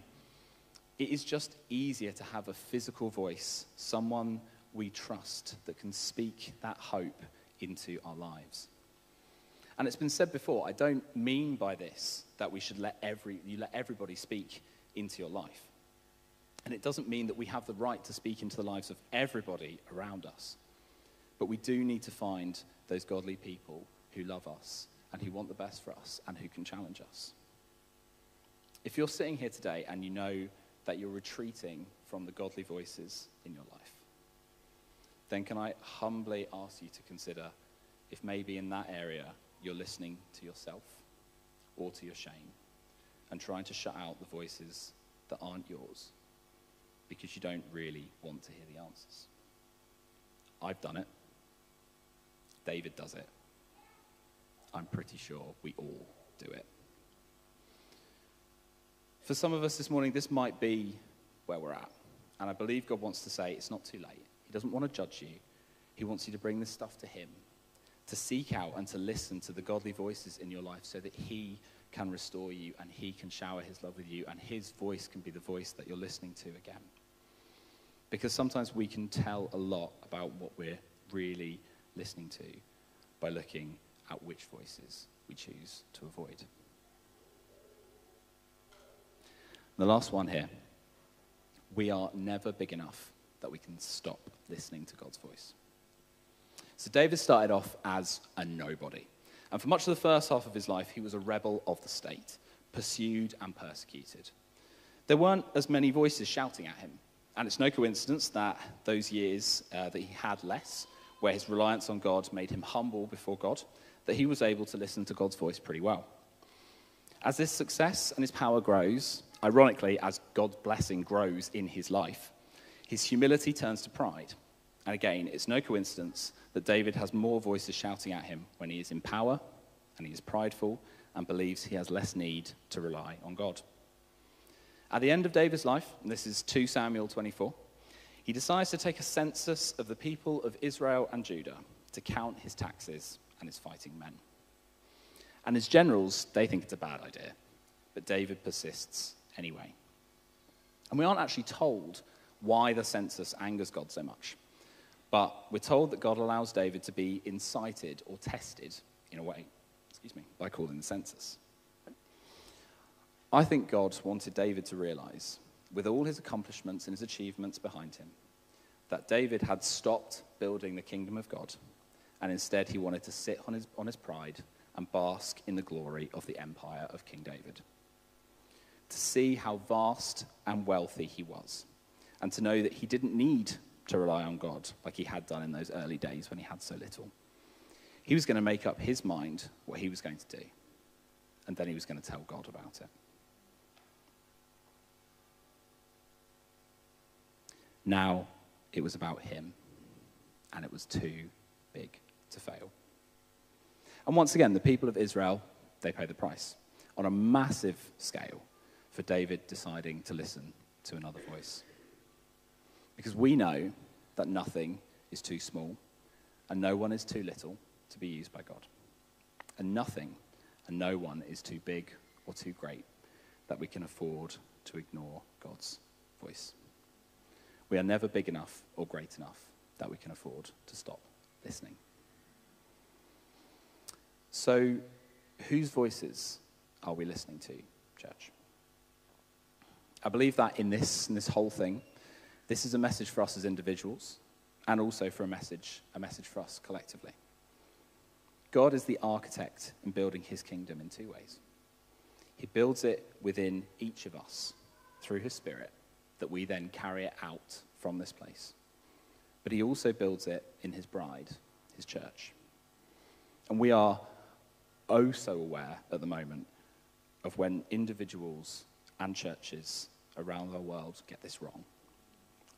it 0.99 1.09
is 1.09 1.23
just 1.23 1.55
easier 1.69 2.11
to 2.11 2.23
have 2.25 2.49
a 2.49 2.53
physical 2.53 3.09
voice, 3.09 3.65
someone 3.77 4.41
we 4.73 4.89
trust 4.89 5.55
that 5.65 5.77
can 5.77 5.93
speak 5.93 6.53
that 6.61 6.77
hope 6.77 7.23
into 7.61 7.97
our 8.05 8.15
lives. 8.15 8.67
And 9.77 9.87
it's 9.87 9.95
been 9.95 10.09
said 10.09 10.33
before, 10.33 10.67
I 10.67 10.73
don't 10.73 11.03
mean 11.15 11.55
by 11.55 11.75
this 11.75 12.25
that 12.37 12.51
we 12.51 12.59
should 12.59 12.79
let 12.79 12.97
every, 13.01 13.39
you 13.45 13.57
let 13.57 13.71
everybody 13.73 14.13
speak 14.13 14.61
into 14.93 15.21
your 15.21 15.31
life. 15.31 15.61
And 16.65 16.73
it 16.73 16.81
doesn't 16.81 17.07
mean 17.07 17.27
that 17.27 17.37
we 17.37 17.45
have 17.45 17.65
the 17.65 17.73
right 17.73 18.03
to 18.03 18.13
speak 18.13 18.41
into 18.41 18.57
the 18.57 18.63
lives 18.63 18.89
of 18.89 18.97
everybody 19.13 19.79
around 19.95 20.25
us. 20.25 20.57
But 21.39 21.45
we 21.45 21.55
do 21.55 21.85
need 21.85 22.03
to 22.03 22.11
find 22.11 22.61
those 22.89 23.05
godly 23.05 23.37
people 23.37 23.87
who 24.11 24.23
love 24.23 24.45
us 24.49 24.87
and 25.13 25.21
who 25.21 25.31
want 25.31 25.47
the 25.47 25.53
best 25.53 25.83
for 25.85 25.93
us 25.93 26.19
and 26.27 26.37
who 26.37 26.49
can 26.49 26.65
challenge 26.65 27.01
us. 27.09 27.31
If 28.83 28.97
you're 28.97 29.07
sitting 29.07 29.37
here 29.37 29.49
today 29.49 29.85
and 29.87 30.03
you 30.03 30.09
know 30.09 30.49
that 30.85 30.99
you're 30.99 31.09
retreating 31.09 31.85
from 32.05 32.25
the 32.25 32.31
godly 32.31 32.63
voices 32.63 33.27
in 33.45 33.53
your 33.53 33.65
life, 33.71 33.93
then 35.29 35.43
can 35.43 35.57
I 35.57 35.73
humbly 35.81 36.47
ask 36.51 36.81
you 36.81 36.89
to 36.89 37.01
consider 37.03 37.49
if 38.11 38.23
maybe 38.23 38.57
in 38.57 38.69
that 38.69 38.89
area 38.91 39.25
you're 39.61 39.75
listening 39.75 40.17
to 40.39 40.45
yourself 40.45 40.83
or 41.75 41.91
to 41.91 42.05
your 42.05 42.15
shame 42.15 42.53
and 43.31 43.39
trying 43.39 43.63
to 43.65 43.73
shut 43.73 43.95
out 43.95 44.19
the 44.19 44.25
voices 44.25 44.91
that 45.29 45.37
aren't 45.41 45.69
yours 45.69 46.09
because 47.07 47.35
you 47.35 47.41
don't 47.41 47.63
really 47.71 48.09
want 48.21 48.43
to 48.43 48.51
hear 48.51 48.65
the 48.73 48.79
answers. 48.79 49.27
I've 50.61 50.81
done 50.81 50.97
it. 50.97 51.07
David 52.65 52.95
does 52.95 53.13
it. 53.13 53.27
I'm 54.73 54.85
pretty 54.85 55.17
sure 55.17 55.53
we 55.63 55.73
all 55.77 56.07
do 56.37 56.51
it. 56.51 56.65
For 59.29 59.35
some 59.35 59.53
of 59.53 59.63
us 59.63 59.77
this 59.77 59.91
morning, 59.91 60.11
this 60.11 60.31
might 60.31 60.59
be 60.59 60.97
where 61.45 61.59
we're 61.59 61.73
at. 61.73 61.91
And 62.39 62.49
I 62.49 62.53
believe 62.53 62.87
God 62.87 62.99
wants 62.99 63.21
to 63.21 63.29
say 63.29 63.51
it's 63.51 63.69
not 63.69 63.85
too 63.85 63.99
late. 63.99 64.25
He 64.47 64.51
doesn't 64.51 64.71
want 64.71 64.85
to 64.85 64.91
judge 64.91 65.21
you, 65.21 65.37
He 65.93 66.03
wants 66.03 66.27
you 66.27 66.31
to 66.31 66.39
bring 66.39 66.59
this 66.59 66.71
stuff 66.71 66.97
to 66.97 67.05
Him, 67.05 67.29
to 68.07 68.15
seek 68.15 68.53
out 68.53 68.73
and 68.75 68.87
to 68.87 68.97
listen 68.97 69.39
to 69.41 69.51
the 69.51 69.61
godly 69.61 69.91
voices 69.91 70.39
in 70.39 70.49
your 70.49 70.63
life 70.63 70.79
so 70.81 70.99
that 70.99 71.13
He 71.13 71.59
can 71.91 72.09
restore 72.09 72.51
you 72.51 72.73
and 72.79 72.89
He 72.89 73.11
can 73.11 73.29
shower 73.29 73.61
His 73.61 73.83
love 73.83 73.97
with 73.97 74.09
you 74.09 74.25
and 74.27 74.39
His 74.39 74.71
voice 74.71 75.07
can 75.07 75.21
be 75.21 75.29
the 75.29 75.39
voice 75.39 75.73
that 75.73 75.87
you're 75.87 75.95
listening 75.95 76.33
to 76.41 76.49
again. 76.49 76.81
Because 78.09 78.33
sometimes 78.33 78.73
we 78.73 78.87
can 78.87 79.09
tell 79.09 79.51
a 79.53 79.57
lot 79.57 79.91
about 80.01 80.33
what 80.39 80.53
we're 80.57 80.79
really 81.11 81.59
listening 81.95 82.29
to 82.29 82.45
by 83.19 83.29
looking 83.29 83.77
at 84.09 84.23
which 84.23 84.45
voices 84.45 85.05
we 85.27 85.35
choose 85.35 85.83
to 85.93 86.07
avoid. 86.07 86.45
The 89.79 89.85
last 89.85 90.11
one 90.11 90.27
here 90.27 90.49
we 91.73 91.89
are 91.89 92.09
never 92.13 92.51
big 92.51 92.73
enough 92.73 93.13
that 93.39 93.49
we 93.49 93.57
can 93.57 93.79
stop 93.79 94.19
listening 94.49 94.83
to 94.83 94.95
God's 94.97 95.15
voice. 95.15 95.53
So 96.75 96.91
David 96.91 97.17
started 97.17 97.49
off 97.49 97.77
as 97.85 98.19
a 98.35 98.43
nobody. 98.43 99.07
And 99.53 99.61
for 99.61 99.69
much 99.69 99.87
of 99.87 99.95
the 99.95 100.01
first 100.01 100.27
half 100.27 100.45
of 100.45 100.53
his 100.53 100.67
life, 100.67 100.89
he 100.93 100.99
was 100.99 101.13
a 101.13 101.19
rebel 101.19 101.63
of 101.65 101.81
the 101.81 101.87
state, 101.87 102.39
pursued 102.73 103.35
and 103.39 103.55
persecuted. 103.55 104.29
There 105.07 105.15
weren't 105.15 105.45
as 105.55 105.69
many 105.69 105.91
voices 105.91 106.27
shouting 106.27 106.67
at 106.67 106.75
him. 106.75 106.91
And 107.37 107.47
it's 107.47 107.57
no 107.57 107.71
coincidence 107.71 108.27
that 108.29 108.59
those 108.83 109.13
years 109.13 109.63
uh, 109.71 109.87
that 109.91 109.99
he 109.99 110.13
had 110.13 110.43
less 110.43 110.87
where 111.21 111.31
his 111.31 111.47
reliance 111.47 111.89
on 111.89 111.99
God 111.99 112.27
made 112.33 112.51
him 112.51 112.63
humble 112.63 113.07
before 113.07 113.37
God, 113.37 113.63
that 114.07 114.17
he 114.17 114.25
was 114.25 114.41
able 114.41 114.65
to 114.65 114.75
listen 114.75 115.05
to 115.05 115.13
God's 115.13 115.37
voice 115.37 115.57
pretty 115.57 115.79
well. 115.79 116.05
As 117.21 117.37
this 117.37 117.51
success 117.51 118.11
and 118.11 118.23
his 118.23 118.31
power 118.31 118.59
grows, 118.59 119.23
ironically, 119.43 119.99
as 119.99 120.19
God's 120.33 120.55
blessing 120.57 121.01
grows 121.01 121.49
in 121.53 121.67
his 121.67 121.91
life, 121.91 122.31
his 122.87 123.03
humility 123.03 123.53
turns 123.53 123.81
to 123.83 123.89
pride. 123.89 124.33
And 124.85 124.95
again, 124.95 125.29
it's 125.31 125.47
no 125.47 125.61
coincidence 125.61 126.33
that 126.53 126.65
David 126.65 126.95
has 126.95 127.13
more 127.13 127.39
voices 127.39 127.75
shouting 127.75 128.13
at 128.13 128.23
him 128.23 128.45
when 128.57 128.69
he 128.69 128.79
is 128.79 128.91
in 128.91 129.01
power 129.01 129.39
and 129.97 130.07
he 130.07 130.13
is 130.13 130.19
prideful 130.19 130.81
and 131.15 131.27
believes 131.27 131.63
he 131.63 131.75
has 131.75 131.91
less 131.91 132.15
need 132.15 132.49
to 132.71 132.81
rely 132.81 133.17
on 133.23 133.35
God. 133.35 133.61
At 134.91 135.01
the 135.01 135.11
end 135.11 135.25
of 135.25 135.31
David's 135.31 135.65
life, 135.65 135.87
and 136.01 136.11
this 136.11 136.25
is 136.25 136.41
2 136.41 136.65
Samuel 136.65 137.07
24, 137.07 137.53
he 138.23 138.33
decides 138.33 138.71
to 138.71 138.77
take 138.77 138.99
a 138.99 139.03
census 139.03 139.73
of 139.73 139.87
the 139.87 139.95
people 139.95 140.41
of 140.43 140.57
Israel 140.61 141.09
and 141.11 141.23
Judah 141.23 141.57
to 141.91 142.01
count 142.01 142.39
his 142.39 142.55
taxes 142.55 143.19
and 143.39 143.47
his 143.47 143.59
fighting 143.59 143.97
men. 143.97 144.13
And 145.45 145.55
his 145.55 145.67
generals, 145.67 146.27
they 146.33 146.47
think 146.47 146.63
it's 146.63 146.73
a 146.73 146.77
bad 146.77 147.01
idea, 147.01 147.33
but 147.93 148.05
David 148.05 148.43
persists 148.43 149.15
anyway. 149.37 149.73
And 150.89 150.99
we 150.99 151.05
aren't 151.05 151.19
actually 151.19 151.43
told 151.43 152.01
why 152.41 152.73
the 152.73 152.83
census 152.83 153.33
angers 153.39 153.69
God 153.69 153.91
so 153.91 154.01
much, 154.01 154.37
but 155.11 155.33
we're 155.51 155.59
told 155.59 155.91
that 155.91 155.99
God 155.99 156.17
allows 156.17 156.51
David 156.51 156.83
to 156.83 156.91
be 156.91 157.21
incited 157.25 158.01
or 158.05 158.17
tested 158.17 158.75
in 159.11 159.19
a 159.19 159.23
way, 159.23 159.45
excuse 159.89 160.15
me, 160.15 160.23
by 160.37 160.49
calling 160.49 160.77
the 160.77 160.83
census. 160.83 161.37
I 163.31 163.43
think 163.43 163.69
God 163.69 163.95
wanted 164.03 164.33
David 164.33 164.65
to 164.67 164.75
realize, 164.75 165.39
with 165.73 165.85
all 165.85 166.03
his 166.03 166.17
accomplishments 166.17 166.87
and 166.87 166.93
his 166.93 167.03
achievements 167.03 167.59
behind 167.59 167.95
him, 167.95 168.07
that 168.89 169.07
David 169.07 169.41
had 169.41 169.63
stopped 169.63 170.23
building 170.39 170.75
the 170.75 170.81
kingdom 170.81 171.17
of 171.17 171.29
God, 171.29 171.53
and 172.21 172.31
instead 172.31 172.69
he 172.69 172.79
wanted 172.79 173.03
to 173.03 173.11
sit 173.11 173.39
on 173.47 173.53
his, 173.53 173.67
on 173.77 173.85
his 173.85 173.95
pride 173.95 174.43
and 174.75 174.91
bask 174.91 175.41
in 175.45 175.55
the 175.55 175.61
glory 175.61 176.09
of 176.13 176.25
the 176.25 176.39
empire 176.39 176.87
of 176.89 177.05
King 177.05 177.21
David. 177.23 177.61
To 178.89 178.97
see 178.97 179.35
how 179.35 179.57
vast 179.67 180.25
and 180.47 180.65
wealthy 180.65 181.05
he 181.05 181.23
was, 181.23 181.65
and 182.21 182.31
to 182.33 182.41
know 182.41 182.61
that 182.61 182.73
he 182.73 182.87
didn't 182.87 183.13
need 183.13 183.51
to 183.87 183.99
rely 183.99 184.23
on 184.23 184.37
God 184.37 184.69
like 184.83 184.95
he 184.95 185.03
had 185.03 185.25
done 185.27 185.43
in 185.43 185.51
those 185.51 185.71
early 185.71 185.97
days 185.97 186.29
when 186.29 186.39
he 186.39 186.43
had 186.43 186.61
so 186.61 186.75
little. 186.75 187.09
He 188.03 188.15
was 188.15 188.25
going 188.25 188.35
to 188.35 188.41
make 188.41 188.65
up 188.65 188.79
his 188.79 189.05
mind 189.05 189.49
what 189.65 189.79
he 189.79 189.89
was 189.89 190.01
going 190.01 190.17
to 190.17 190.37
do, 190.37 190.43
and 191.45 191.55
then 191.55 191.67
he 191.67 191.75
was 191.75 191.85
going 191.85 192.01
to 192.01 192.11
tell 192.11 192.23
God 192.27 192.47
about 192.47 192.79
it. 192.81 192.87
Now 197.85 198.27
it 198.73 198.81
was 198.81 198.95
about 198.95 199.21
him, 199.21 199.53
and 200.53 200.65
it 200.65 200.71
was 200.71 200.85
too 200.85 201.29
big 201.73 201.99
to 202.31 202.39
fail. 202.39 202.71
And 204.07 204.15
once 204.15 204.33
again, 204.33 204.53
the 204.53 204.59
people 204.59 204.89
of 204.89 204.97
Israel, 204.97 205.41
they 205.81 205.91
pay 205.91 206.07
the 206.07 206.15
price 206.15 206.55
on 206.97 207.05
a 207.05 207.11
massive 207.11 207.77
scale 207.99 208.41
for 208.99 209.03
David 209.03 209.39
deciding 209.47 210.01
to 210.01 210.13
listen 210.13 210.51
to 210.83 210.97
another 210.97 211.21
voice. 211.31 211.63
Because 212.97 213.15
we 213.15 213.33
know 213.33 213.71
that 214.17 214.27
nothing 214.27 214.77
is 215.09 215.21
too 215.21 215.39
small 215.39 215.77
and 216.49 216.59
no 216.59 216.75
one 216.75 216.91
is 216.91 217.05
too 217.05 217.23
little 217.23 217.55
to 217.91 217.97
be 217.97 218.07
used 218.07 218.33
by 218.33 218.41
God. 218.41 218.67
And 219.57 219.73
nothing 219.73 220.17
and 220.67 220.77
no 220.77 220.97
one 220.97 221.23
is 221.29 221.41
too 221.41 221.61
big 221.63 221.93
or 222.25 222.33
too 222.33 222.51
great 222.51 222.83
that 223.47 223.57
we 223.57 223.67
can 223.67 223.83
afford 223.83 224.35
to 224.65 224.77
ignore 224.77 225.21
God's 225.39 225.79
voice. 226.21 226.51
We 227.69 227.77
are 227.77 227.83
never 227.83 228.09
big 228.09 228.27
enough 228.27 228.63
or 228.75 228.85
great 228.85 229.15
enough 229.17 229.45
that 229.77 229.89
we 229.89 229.95
can 229.95 230.11
afford 230.11 230.51
to 230.65 230.75
stop 230.75 230.99
listening. 231.45 231.77
So, 234.31 234.75
whose 235.47 235.69
voices 235.69 236.39
are 236.83 236.93
we 236.93 237.05
listening 237.05 237.39
to, 237.39 237.53
church? 237.95 238.33
I 240.03 240.09
believe 240.09 240.35
that 240.37 240.59
in 240.59 240.69
this, 240.69 241.09
in 241.09 241.15
this 241.15 241.27
whole 241.27 241.49
thing, 241.49 241.81
this 242.47 242.65
is 242.65 242.73
a 242.73 242.77
message 242.77 243.09
for 243.09 243.21
us 243.21 243.37
as 243.37 243.45
individuals 243.45 244.19
and 244.67 244.79
also 244.79 245.09
for 245.09 245.23
a 245.23 245.27
message, 245.27 245.81
a 245.95 245.99
message 245.99 246.27
for 246.27 246.39
us 246.39 246.59
collectively. 246.63 247.11
God 248.51 248.73
is 248.73 248.85
the 248.85 248.97
architect 249.03 249.73
in 249.83 249.91
building 249.91 250.21
his 250.21 250.41
kingdom 250.41 250.81
in 250.81 250.89
two 250.89 251.11
ways. 251.11 251.39
He 252.35 252.47
builds 252.47 252.83
it 252.83 253.11
within 253.21 253.63
each 253.79 254.05
of 254.05 254.15
us 254.15 254.53
through 255.01 255.19
his 255.19 255.33
spirit, 255.33 255.71
that 256.19 256.31
we 256.31 256.45
then 256.45 256.69
carry 256.69 257.05
it 257.05 257.13
out 257.21 257.57
from 257.77 257.97
this 257.97 258.11
place. 258.11 258.53
But 259.43 259.51
he 259.51 259.61
also 259.61 259.93
builds 259.93 260.27
it 260.27 260.45
in 260.61 260.71
his 260.71 260.85
bride, 260.85 261.29
his 261.75 261.85
church. 261.85 262.33
And 263.49 263.59
we 263.59 263.71
are 263.71 263.99
oh 264.89 265.11
so 265.11 265.33
aware 265.33 265.79
at 265.91 266.01
the 266.01 266.07
moment 266.07 266.47
of 267.23 267.37
when 267.37 267.63
individuals 267.69 268.65
and 268.99 269.15
churches 269.15 269.89
around 270.17 270.51
the 270.51 270.59
world 270.59 271.01
get 271.07 271.21
this 271.21 271.41
wrong. 271.41 271.63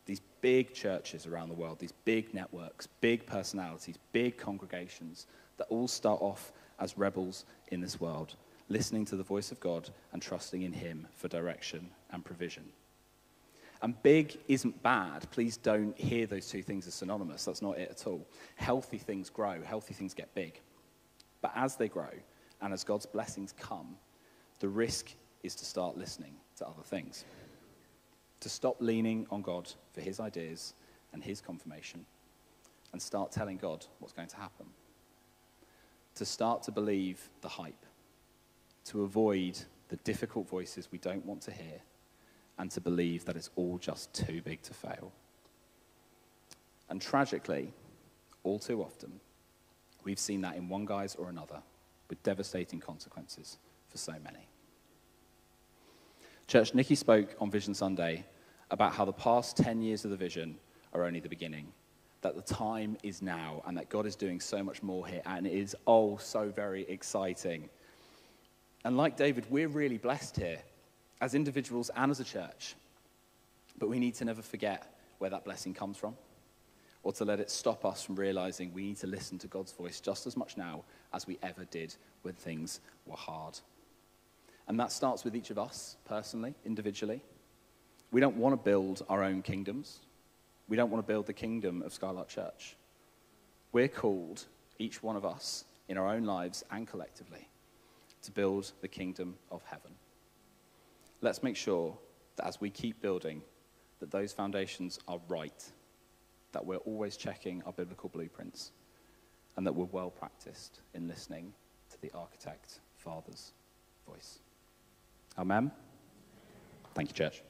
These 0.05 0.21
big 0.41 0.73
churches 0.73 1.27
around 1.27 1.49
the 1.49 1.55
world, 1.55 1.79
these 1.79 1.93
big 2.05 2.33
networks, 2.33 2.87
big 3.01 3.25
personalities, 3.25 3.97
big 4.11 4.37
congregations 4.37 5.27
that 5.57 5.67
all 5.69 5.87
start 5.87 6.21
off 6.21 6.51
as 6.79 6.97
rebels 6.97 7.45
in 7.69 7.81
this 7.81 7.99
world, 7.99 8.35
listening 8.67 9.05
to 9.05 9.15
the 9.15 9.23
voice 9.23 9.51
of 9.51 9.59
God 9.59 9.89
and 10.11 10.21
trusting 10.21 10.63
in 10.63 10.73
Him 10.73 11.07
for 11.15 11.27
direction 11.27 11.89
and 12.11 12.25
provision. 12.25 12.63
And 13.83 14.01
big 14.03 14.37
isn't 14.47 14.81
bad. 14.83 15.29
Please 15.31 15.57
don't 15.57 15.97
hear 15.97 16.27
those 16.27 16.47
two 16.47 16.61
things 16.61 16.87
as 16.87 16.93
synonymous. 16.93 17.45
That's 17.45 17.61
not 17.61 17.77
it 17.77 17.89
at 17.89 18.07
all. 18.07 18.27
Healthy 18.55 18.99
things 18.99 19.29
grow, 19.29 19.61
healthy 19.63 19.93
things 19.93 20.13
get 20.13 20.33
big. 20.35 20.59
But 21.41 21.51
as 21.55 21.75
they 21.75 21.87
grow 21.87 22.11
and 22.61 22.73
as 22.73 22.83
God's 22.83 23.07
blessings 23.07 23.53
come, 23.59 23.97
the 24.59 24.69
risk 24.69 25.11
is 25.43 25.55
to 25.55 25.65
start 25.65 25.97
listening 25.97 26.35
to 26.57 26.67
other 26.67 26.83
things. 26.83 27.25
To 28.41 28.49
stop 28.49 28.77
leaning 28.79 29.27
on 29.29 29.41
God 29.41 29.71
for 29.93 30.01
his 30.01 30.19
ideas 30.19 30.73
and 31.13 31.23
his 31.23 31.41
confirmation 31.41 32.05
and 32.91 33.01
start 33.01 33.31
telling 33.31 33.57
God 33.57 33.85
what's 33.99 34.13
going 34.13 34.27
to 34.29 34.37
happen. 34.37 34.67
To 36.15 36.25
start 36.25 36.63
to 36.63 36.71
believe 36.71 37.29
the 37.41 37.49
hype. 37.49 37.85
To 38.85 39.03
avoid 39.03 39.59
the 39.89 39.95
difficult 39.97 40.49
voices 40.49 40.89
we 40.91 40.97
don't 40.97 41.25
want 41.25 41.41
to 41.43 41.51
hear 41.51 41.81
and 42.57 42.69
to 42.71 42.81
believe 42.81 43.25
that 43.25 43.35
it's 43.35 43.49
all 43.55 43.77
just 43.77 44.13
too 44.13 44.41
big 44.41 44.61
to 44.63 44.73
fail. 44.73 45.11
And 46.89 47.01
tragically, 47.01 47.73
all 48.43 48.59
too 48.59 48.81
often, 48.81 49.19
we've 50.03 50.19
seen 50.19 50.41
that 50.41 50.55
in 50.55 50.67
one 50.67 50.85
guise 50.85 51.15
or 51.15 51.29
another 51.29 51.61
with 52.09 52.21
devastating 52.23 52.79
consequences 52.79 53.57
for 53.89 53.97
so 53.97 54.13
many. 54.23 54.47
Church, 56.51 56.73
Nikki 56.73 56.95
spoke 56.95 57.33
on 57.39 57.49
Vision 57.49 57.73
Sunday 57.73 58.25
about 58.71 58.91
how 58.91 59.05
the 59.05 59.13
past 59.13 59.55
10 59.55 59.81
years 59.81 60.03
of 60.03 60.11
the 60.11 60.17
vision 60.17 60.57
are 60.91 61.05
only 61.05 61.21
the 61.21 61.29
beginning, 61.29 61.71
that 62.23 62.35
the 62.35 62.41
time 62.41 62.97
is 63.03 63.21
now, 63.21 63.63
and 63.65 63.77
that 63.77 63.87
God 63.87 64.05
is 64.05 64.17
doing 64.17 64.41
so 64.41 64.61
much 64.61 64.83
more 64.83 65.07
here, 65.07 65.21
and 65.25 65.47
it 65.47 65.53
is 65.53 65.77
oh 65.87 66.17
so 66.17 66.49
very 66.49 66.81
exciting. 66.89 67.69
And 68.83 68.97
like 68.97 69.15
David, 69.15 69.45
we're 69.49 69.69
really 69.69 69.97
blessed 69.97 70.35
here 70.35 70.59
as 71.21 71.35
individuals 71.35 71.89
and 71.95 72.11
as 72.11 72.19
a 72.19 72.25
church. 72.25 72.75
But 73.79 73.87
we 73.87 73.97
need 73.97 74.15
to 74.15 74.25
never 74.25 74.41
forget 74.41 74.93
where 75.19 75.29
that 75.29 75.45
blessing 75.45 75.73
comes 75.73 75.95
from 75.95 76.17
or 77.03 77.13
to 77.13 77.23
let 77.23 77.39
it 77.39 77.49
stop 77.49 77.85
us 77.85 78.03
from 78.03 78.17
realizing 78.17 78.73
we 78.73 78.83
need 78.83 78.97
to 78.97 79.07
listen 79.07 79.37
to 79.37 79.47
God's 79.47 79.71
voice 79.71 80.01
just 80.01 80.27
as 80.27 80.35
much 80.35 80.57
now 80.57 80.83
as 81.13 81.25
we 81.25 81.39
ever 81.43 81.63
did 81.71 81.95
when 82.23 82.33
things 82.33 82.81
were 83.05 83.15
hard. 83.15 83.57
And 84.67 84.79
that 84.79 84.91
starts 84.91 85.23
with 85.23 85.35
each 85.35 85.49
of 85.49 85.57
us 85.57 85.97
personally, 86.05 86.55
individually. 86.65 87.21
We 88.11 88.21
don't 88.21 88.37
want 88.37 88.53
to 88.53 88.57
build 88.57 89.03
our 89.09 89.23
own 89.23 89.41
kingdoms. 89.41 89.99
We 90.67 90.77
don't 90.77 90.89
want 90.89 91.05
to 91.05 91.07
build 91.07 91.25
the 91.25 91.33
kingdom 91.33 91.81
of 91.81 91.93
Skylark 91.93 92.29
Church. 92.29 92.75
We're 93.71 93.87
called, 93.87 94.45
each 94.79 95.01
one 95.01 95.15
of 95.15 95.25
us, 95.25 95.65
in 95.87 95.97
our 95.97 96.07
own 96.07 96.23
lives 96.23 96.63
and 96.71 96.87
collectively, 96.87 97.47
to 98.23 98.31
build 98.31 98.71
the 98.81 98.87
kingdom 98.87 99.35
of 99.49 99.61
heaven. 99.63 99.91
Let's 101.21 101.43
make 101.43 101.55
sure 101.55 101.97
that 102.37 102.47
as 102.47 102.61
we 102.61 102.69
keep 102.69 103.01
building, 103.01 103.41
that 103.99 104.11
those 104.11 104.31
foundations 104.31 104.99
are 105.07 105.19
right 105.27 105.71
that 106.51 106.65
we're 106.65 106.77
always 106.77 107.17
checking 107.17 107.61
our 107.63 107.73
biblical 107.73 108.09
blueprints 108.09 108.71
and 109.57 109.65
that 109.65 109.73
we're 109.73 109.85
well 109.85 110.09
practiced 110.09 110.81
in 110.93 111.07
listening 111.07 111.53
to 111.89 112.01
the 112.01 112.11
architect, 112.13 112.79
Father's 112.97 113.53
voice. 114.07 114.39
Amen. 115.37 115.71
Thank 116.93 117.09
you, 117.09 117.15
church. 117.15 117.43